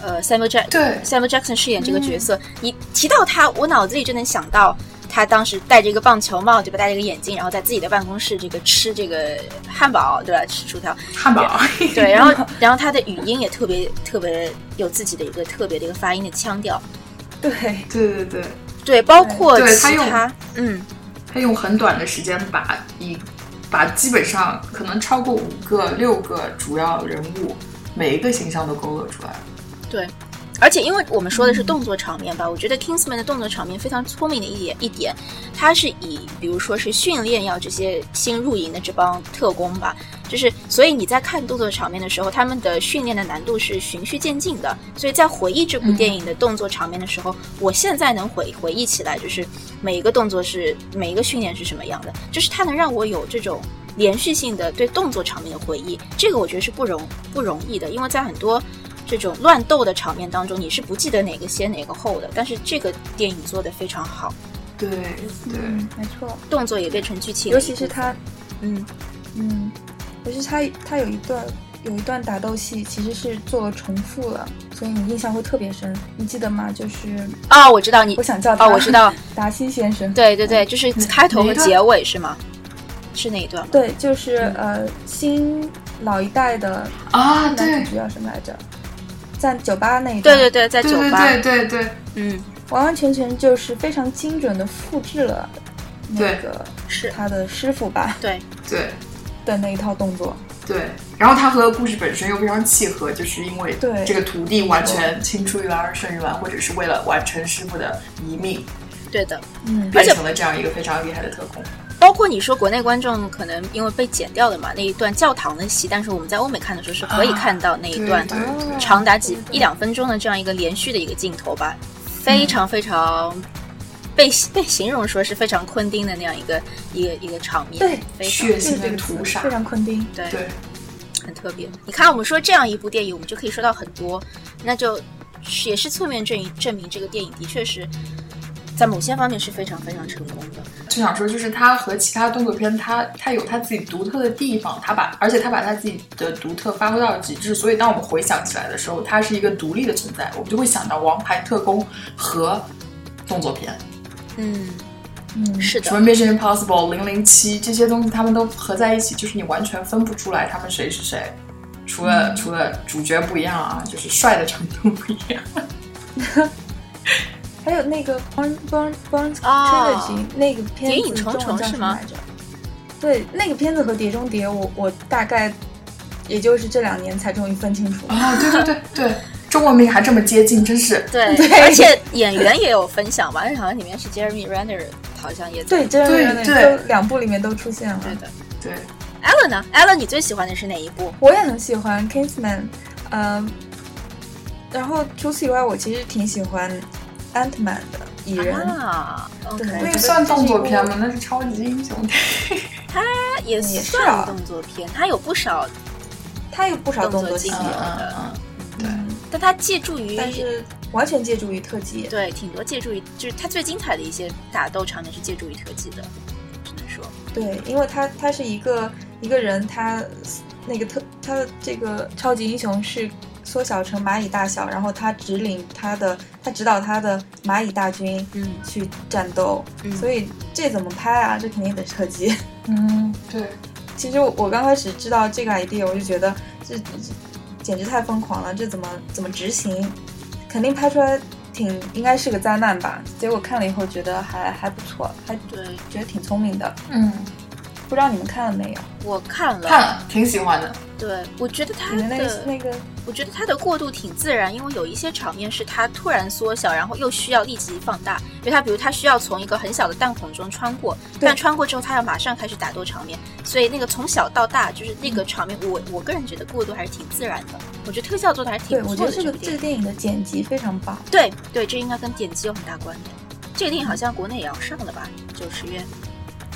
[0.00, 0.96] 呃 Samuel Jack 对。
[1.04, 4.76] Samuel Jackson 饰演这个角色，你提到他，我脑子里就能想到
[5.08, 6.78] 他当时戴着一个棒球帽，对吧？
[6.78, 9.38] 戴着一个眼镜，然后在自己的办公室这个吃这个
[9.68, 10.44] 汉堡，对吧？
[10.46, 11.60] 吃薯条，汉堡，
[11.94, 16.80] 对，然后 然后他的语音也特别特别有自己的一个特别的一个发音的腔调，
[17.40, 17.50] 对，
[17.90, 18.44] 对对对，
[18.84, 20.80] 对，包括他用他，嗯，
[21.32, 23.18] 他用很短的时间把一
[23.70, 27.56] 把基本上可能超过五个六个主要人物
[27.94, 29.36] 每一个形象都勾勒出来了。
[29.90, 30.06] 对，
[30.60, 35.14] 而且因为我们说的是动作场面吧，我觉得 Kingsman 的动作场面非常聪明的一点一点，
[35.54, 39.94] 它是以比如说是训练要这些新入营的这帮特工吧，
[40.28, 44.76] 就是所以你在看动作场面的时候，他们的训练的难度是循序渐进的。
[44.96, 49.46] 所以在回忆这部电影的动作场面的时候，我现在能回回忆起来，就是
[49.80, 53.60] 每一个动作是每一个训练是什么样的，就是它能让我有这种
[53.96, 57.00] 连续性的对动作场面的回忆，这个我觉得是不容
[57.32, 58.60] 不容易的，因为在很多。
[59.08, 64.32] 这种乱斗的场面当中，你是不记得哪个先哪个后的，但是这个电影做的非常好，
[64.76, 65.58] 对对，
[65.96, 68.14] 没错，动作也变成剧情，尤其是他，
[68.60, 68.84] 嗯
[69.34, 69.72] 嗯，
[70.26, 71.42] 尤其是他他有一段
[71.84, 76.70] 有一段打斗戏其实是做了重复了，所以你印象会特别深，你记得吗？
[76.70, 77.08] 就是
[77.48, 82.36] 啊，我知道你，我想叫他，哦，我知道 达西先生，对对对，就是开头和结尾是吗？
[83.14, 83.66] 是哪一段？
[83.72, 85.68] 对，就是呃新
[86.02, 88.56] 老一代的啊，对，主叫什么来着？
[89.38, 92.38] 在酒吧那一段，对对对，在酒吧，对对对，嗯，
[92.70, 95.48] 完完全全就是非常精准的复制了
[96.10, 97.10] 那个是。
[97.10, 98.16] 他的师傅吧？
[98.20, 98.38] 对。
[98.68, 98.90] 对。
[99.44, 100.36] 的那一套动作，
[100.66, 100.90] 对。
[101.16, 104.04] 然后他和故事本身又非常契合，就是因为对。
[104.04, 108.62] 这个徒弟完全青出于蓝而胜于蓝，或者是为了完成师傅的遗命，
[109.10, 111.62] 对的，嗯，变成了这样一个非常厉害的特工。
[111.98, 118.26] 包括你说国内观众可能因为被剪掉了嘛那一段教堂的戏，但是我们在欧美看的时候是可以看到那一段
[118.78, 121.76] 长达几一两分钟的这样一个连续的一个镜头吧，
[122.06, 123.36] 非常非常
[124.14, 126.62] 被被形容说是非常昆汀的那样一个
[126.94, 130.48] 一个一个场面，对，血腥的屠杀，非常昆汀，对对，
[131.24, 131.68] 很特别。
[131.84, 134.22] 你看我们说这样一部电影，我们就可以说到很多，
[134.62, 135.00] 那就
[135.66, 137.86] 也是侧面证证明这个电影的确是。
[138.78, 140.62] 在某些方面是非常非常成功的。
[140.88, 147.54] 就想说，就是它和其他动作片，它它有它自己独特的地方，它把而且它把它自己的独特发挥到了极致。
[147.56, 151.80] 所以，当我们回想起来的时候，它是一个独立的存在，我们就会想到《王牌特工》
[152.16, 152.64] 和
[153.26, 153.76] 动作片。
[154.36, 154.68] 嗯
[155.34, 155.90] 嗯，是的。
[155.90, 161.32] 什么《Mission Impossible》、《零零七》这些东西，他们都合在一起，就是你完全分不出来他们谁是谁，
[161.84, 165.42] 除了除了主角不一样啊，就是帅的程度不一样。
[167.68, 171.98] 还有那个《Born Born Born Trilogy》那个片子，谍影重重是吗？
[172.98, 175.52] 对，那个片子和《碟中谍》，我我大概
[176.28, 178.06] 也就是这两年才终于分清楚。
[178.08, 179.14] 哦，对对对对，
[179.50, 181.04] 中文名还这么接近，真是。
[181.12, 181.26] 对，
[181.60, 183.42] 而且演员也有分享吧？
[183.54, 184.84] 好像里面是 Jeremy Renner，
[185.20, 188.00] 好像也对，Jeremy Renner 两部里面都出现了。
[188.02, 188.28] 对的，
[188.62, 188.72] 对。
[189.22, 191.12] Ellen 呢？Ellen，你最喜欢的是哪一部？
[191.20, 192.60] 我也很喜欢《Kingsman》，
[193.10, 193.46] 嗯，
[194.72, 196.72] 然后除此以外，我其实挺喜欢。
[197.32, 200.96] 安特曼的蚁人啊，对，那个算动作片吗？
[200.98, 201.96] 那是超级英雄
[202.88, 203.02] 他
[203.44, 205.68] 也算动作片，他有不少，
[206.50, 208.32] 他有不少动作镜头的，
[208.78, 208.88] 对。
[209.30, 216.02] 但他借助于，但是完全借助于特技，对，挺多借助于，就是他最精彩的一些打斗场面是借助于特技的，
[216.64, 217.04] 只能说，
[217.34, 220.02] 对，因为他他是一个一个人，他
[220.66, 223.10] 那个特他的这个超级英雄是。
[223.48, 229.64] 缩小成蚂蚁大小，然后他指领他的，他指导他的蚂蚁大军，嗯，去战斗。
[229.84, 231.38] 嗯，所以这怎么拍啊？
[231.38, 232.36] 这肯定得特技。
[232.66, 233.48] 嗯，对。
[233.96, 236.78] 其实我刚开始知道这个 idea，我就觉得这
[237.62, 239.90] 简直太疯狂了，这怎么怎么执行？
[240.46, 241.18] 肯定拍出来
[241.52, 243.02] 挺应该是个灾难吧？
[243.18, 246.74] 结果看了以后觉得还还不错，还对，觉得挺聪明的。
[246.90, 247.10] 嗯。
[247.88, 248.80] 不知道你们看了没有？
[249.04, 250.70] 我看了，看了，挺喜欢的。
[250.98, 252.18] 对，我觉得他的那
[252.58, 252.74] 个，
[253.06, 258.20] 我觉得他的过渡挺自然，因为有一些场面是他突然缩小，然后又需要立即放大。
[258.40, 267.58] 因为他比如他需要从一个很小的弹孔中穿过，但穿过之后他要马上开始打斗场面，所以那个从小到大就是那个场面，我我个人觉得过渡还是挺自然的。
[267.86, 269.12] 我觉得特效做的还是挺不错的。
[269.12, 270.98] 这个这个电影的剪辑非常棒。
[271.10, 273.16] 对对，这应该跟剪辑有很大关联。
[273.54, 275.08] 这个电影好像国内也要上了吧？
[275.32, 275.80] 九十月。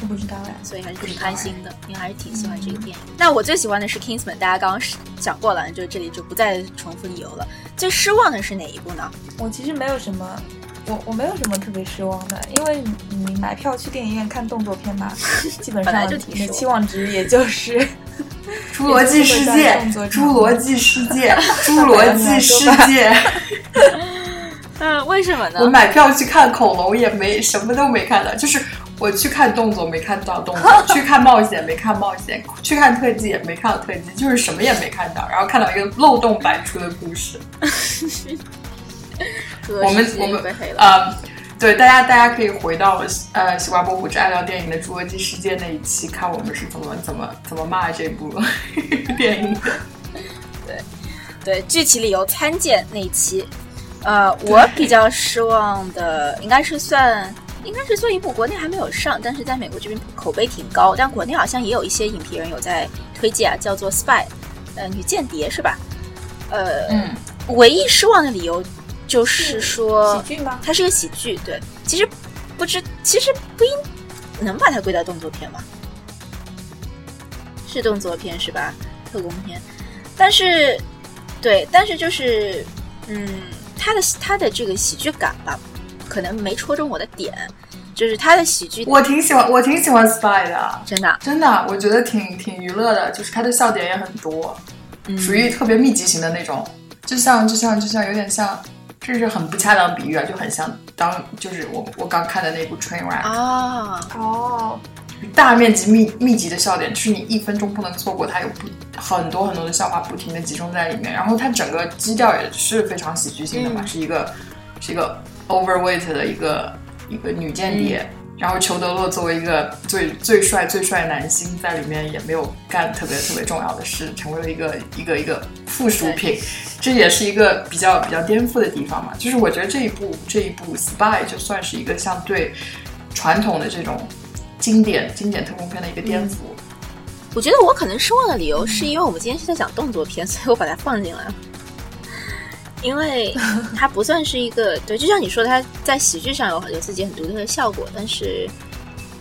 [0.03, 2.96] 我不知道哎，所以还是挺开心的，因为还是挺喜欢这个电影。
[3.16, 4.88] 那我最喜欢的是《Kingsman》，大家刚刚
[5.20, 7.46] 讲过了，就这里就不再重复理由了。
[7.76, 9.09] 最失望的是哪一部呢？
[9.38, 10.26] 我其实没有什么，
[10.86, 15.12] 我我没有什么特别失望的，因为你买票去电影院看动作片嘛，
[15.62, 17.78] 基本上你的期望值也就是
[18.74, 19.72] 《侏罗纪世界》
[20.11, 21.32] 《侏罗纪世界》
[21.64, 23.09] 《侏罗纪世界》。
[24.80, 25.61] 嗯，为什么呢？
[25.61, 28.61] 我买票去看恐龙也没什么都没看到，就是。
[29.03, 37.40] 我去看动作没看到动作， 去看冒险没看冒险，去看特技也没看到特技，就是什么也没看到，然后看到一个漏洞百出的故事。
[39.68, 41.12] 我们我们呃，
[41.59, 48.32] 对大家大家可以回到呃西瓜波普之爱聊电影的侏罗纪世界那一期，看我们是怎么怎么怎么骂这部
[49.18, 49.61] 电影的。
[50.64, 50.78] 对
[51.44, 53.48] 对，具体理由参见那一期。
[54.05, 57.32] 呃，我比较失望的应该是算，
[57.64, 64.24] 应该是做一部国内还没有上，但是在美国这边口碑挺高，但国内好像也有一些影评人有在推荐啊，叫做《Spy》，
[64.76, 65.78] 呃，女间谍是吧？
[66.50, 67.14] 呃，嗯，
[67.48, 68.62] 唯一失望的理由
[69.06, 70.60] 就是说，喜剧吗？
[70.62, 72.08] 它是个喜剧，对，其实
[72.58, 73.70] 不知，其实不应
[74.40, 75.62] 能把它归到动作片吗？
[77.66, 78.74] 是动作片是吧？
[79.10, 79.60] 特工片，
[80.16, 80.78] 但是，
[81.40, 82.64] 对，但是就是，
[83.06, 83.26] 嗯，
[83.78, 85.58] 它的它的这个喜剧感吧，
[86.12, 87.32] 可能没戳中我的点，
[87.94, 94.54] 就是他的喜剧我挺喜欢，我挺喜欢 Spy 的，真的，真的，我觉得挺挺娱乐的，就是他的笑点也很多，
[95.06, 95.16] 嗯。
[95.16, 96.62] 属于特别密集型的那种，
[97.06, 98.60] 就像就像就像有点像，
[99.00, 104.78] 这是很不恰当比喻啊，就很像当就是我我刚看的那部 Trainwreck，、啊，哦，
[105.34, 108.68] 大面积密密集的笑点，就是你一分钟不能错过，它有不
[109.00, 113.88] 很多很多的笑话不停的集中在里面，然后它整个基调也是非常喜剧性的嘛，嗯。
[113.88, 114.30] 是一个
[114.78, 115.16] 是一个
[115.53, 116.72] overweight 的一个
[117.09, 118.09] 一个女间谍。
[118.38, 126.40] 然后裘德洛作为一个最最帅最帅男星，在里面也没有干特别特别重要的事，成为了一个一个一个附属品，
[126.80, 129.12] 这也是一个比较比较颠覆的地方嘛。
[129.16, 132.53] 就是我觉得这一部这一部 Spy 就算是一个相对
[133.14, 134.09] 传统的这种
[134.59, 136.34] 经典经典特工片的一个颠覆。
[137.34, 141.34] 我觉得我可能失望的理由是因为我们今天是在讲动作片，所以我把它放进来了。
[142.83, 143.35] 因为
[143.76, 148.49] 它不算是一个 对，就像你说，它在喜剧上有有自己很独特的效果，但是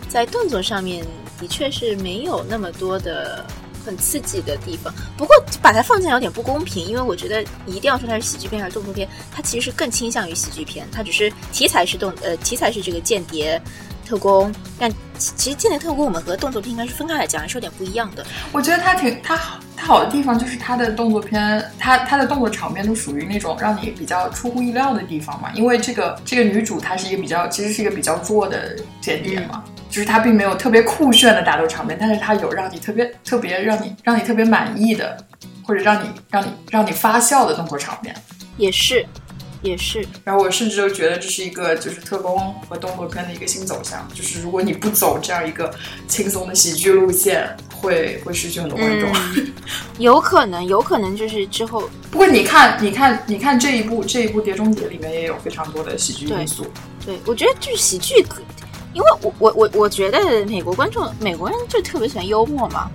[0.08, 1.04] 在动作上面
[1.40, 3.46] 的确是没有那么多的
[3.84, 4.92] 很刺激的地方。
[5.16, 13.60] 不过把它放进来有点不公平，因为我觉得你一定要说它是喜剧片还是动作片，它其实更倾向于喜剧片，它只是题材是动呃题材是这个间谍
[14.02, 18.24] 特工，但其其实间谍特工我们和动作片应该是分开来讲，还是有点不一样的。
[18.52, 25.50] 我觉得它挺它好它好的地方就是它的动作片，它它的动作场面都属于那种让你比较出乎意料的地方嘛。
[25.54, 35.16] 因为这个这个女主她是一个比较其实是一个比较弱的间谍嘛，就是她并没有特别酷炫的打斗场面，但是她有让你特别特别让你让你特别满意的，
[35.64, 38.14] 或者让你让你让你发笑的动作场面。
[38.58, 39.04] 也是，
[39.62, 45.72] 也是，然后我甚至都觉得这是一个就是特工和动作片的一个新走向，就是如果你不走这样一个
[46.06, 49.08] 轻松的喜剧路线，会会失去很多观众。
[49.36, 49.52] 嗯，
[49.98, 56.66] 有可能，有可能就是之后不过你看，你看，你看这一部这一部《碟中谍》里面也有非常多的喜剧因素。
[57.04, 58.42] 对，我觉得就是喜剧可，
[58.92, 62.90] 因为我我我我觉得美国观众美国人就特别喜欢幽默嘛，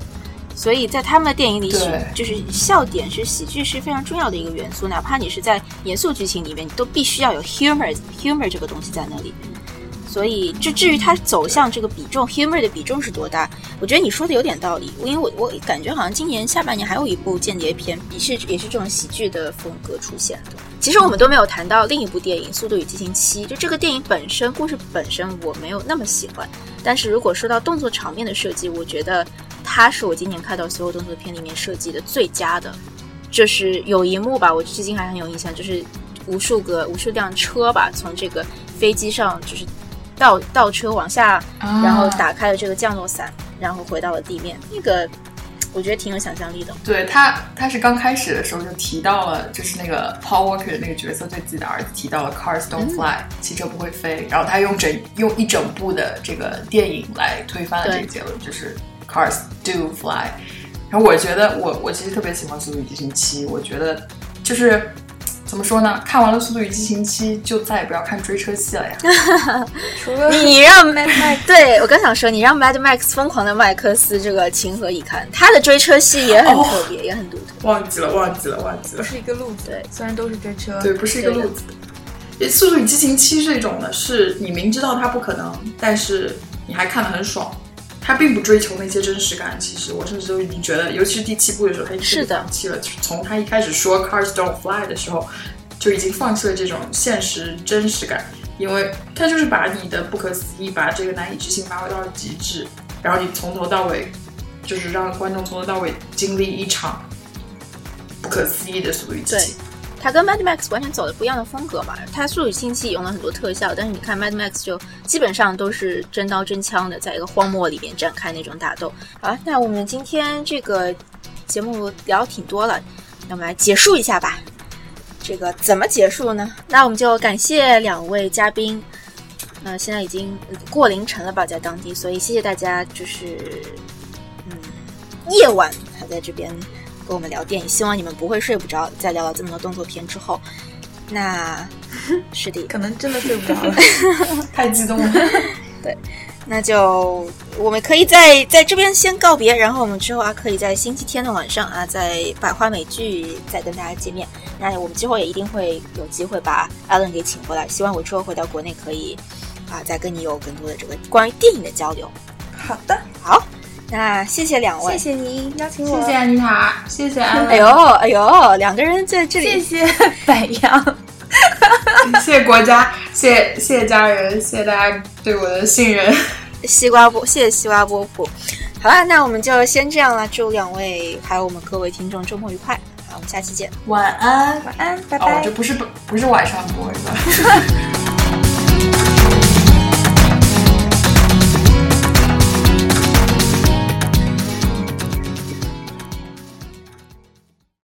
[0.57, 9.31] 所以在他们的电影里喜就是笑点是喜剧是非常重要的一个元素，哪怕你是在严肃剧情里面，你都必须要有 humor humor 这个东西在那里。
[10.07, 13.49] 所以，就至于它走向这个比重，humor 的比重是多大，
[13.79, 14.91] 我觉得你说的有点道理。
[15.03, 20.51] 因为我我感觉好像今年下半年还有一部间谍片，也是也是这种喜剧的风格出现的。
[20.79, 26.47] 其实我们都没有谈到另一部电影《速度与激情七》，就这个电影本身故事本身我没有那么喜欢，
[26.83, 29.25] 但是如果说到动作场面的设计，我觉得
[29.63, 32.73] 它是我今年看到所有动作片里面设计的最佳的。
[33.29, 35.83] 就是有一幕吧，我至今还很有印象，就是
[36.27, 38.45] 无数个无数辆车吧，从这个
[38.79, 39.65] 飞机上就是
[40.17, 44.57] 倒倒车往下，啊然后打开了这个降落伞，然后回到了地面。
[44.71, 45.07] 那个
[45.73, 46.73] 我觉得挺有想象力的。
[46.83, 54.25] 对他，他是刚开始的时候就提到了，就是那个 Paul Walker 的那个角色对自己的儿子提到了 Cars don't fly，、汽车不会飞。
[54.29, 58.75] 然后他用整用一整部的这个电影来推翻了这个结论，就是
[59.07, 60.27] Cars do fly。
[60.89, 64.07] 然后我觉得我我其实特别喜欢《速度与激情七》，我觉得
[64.41, 64.89] 就是
[65.47, 65.99] 怎么说呢？
[66.05, 68.97] 看完了《速度与激情七》，就再也不要看追车戏了呀。
[70.03, 75.27] 除了你让 Mad Max 对我刚想说，你让 Mad Max 疯狂的麦克斯这个情何以堪？
[75.31, 77.43] 他的追车戏也很哦特别，也很独特。
[77.63, 78.97] 忘记了，忘记了，忘记了。
[78.97, 81.63] 不是一个路子，对虽然都是追车，对，不是一个路子。
[82.51, 86.37] 《速度与激情七》这种呢，是你明知道它不可能，但是
[86.67, 87.49] 你还看得很爽。
[88.07, 92.79] 它并不追求那些真实感，其实我甚至都已经觉得，尤其是第七部的时候，他已经是的放弃了。
[93.01, 95.27] 从他一开始说 “cars don't fly” 的时候，
[95.77, 98.25] 就已经放弃了这种现实真实感，
[98.57, 102.65] 因为他就是把你的不可思议，把这个难以置信发挥到了极致，
[103.03, 104.09] 然后你从头到尾，
[104.63, 107.03] 就是让观众从头到尾经历一场
[108.21, 109.35] 不可思议的速度与激
[110.01, 110.11] 它。
[110.11, 111.95] 跟 Mad Max 完全走的不一样的风格嘛。
[112.11, 118.91] 他《速度与激情》用了很多特效，但是你看 Mad Max 就基本上都是真刀真枪的，在一个荒漠里面展开那种打斗。
[119.21, 120.93] 好了，那我们今天这个
[121.45, 122.81] 节目聊挺多了，
[123.27, 124.39] 那我们来结束一下吧。
[125.21, 126.51] 这个怎么结束呢？
[126.67, 128.81] 那我们就感谢两位嘉宾。
[129.63, 130.37] 呃，现在已经
[130.69, 133.37] 过凌晨了吧，在当地，所以谢谢大家，就是
[134.49, 134.57] 嗯，
[135.29, 135.69] 夜晚
[135.99, 136.55] 还在这边
[137.07, 138.89] 跟我们聊电影，希望你们不会睡不着。
[138.99, 140.39] 在聊了这么多动作片之后，
[141.09, 141.67] 那
[142.33, 143.73] 是的，可能真的睡不着了，
[144.53, 145.13] 太激动了。
[145.81, 145.95] 对，
[146.45, 154.27] 那就我们可以在在这边先告别，然后我们之后啊，可以在星期天的晚上啊，在百花美剧再跟大家见面。
[154.59, 159.15] 那我们之后也一定会有机会把 Allen 给请回来，希望我之后回到国内可以
[159.71, 162.11] 啊，再跟你有更多的这个关于电影的交流。
[162.57, 163.47] 好的，好，
[163.89, 167.47] 那谢谢两位，谢谢你邀请我，谢谢安妮塔，谢谢安。
[167.47, 169.93] 哎呦哎呦，两个人在这里，谢谢
[170.25, 170.97] 白羊。
[172.23, 176.13] 谢谢国家，谢谢谢谢家人，谢谢大家对我的信任。
[176.63, 178.27] 西瓜波，谢谢西瓜波普。
[178.81, 180.27] 好啦，那我们就先这样了。
[180.27, 182.75] 祝两位还有我们各位听众周末愉快。
[183.07, 183.69] 好，我们下期见。
[183.85, 185.39] 晚安，晚安，拜拜。
[185.39, 185.73] 哦，这不是
[186.05, 187.61] 不是晚上播是吧？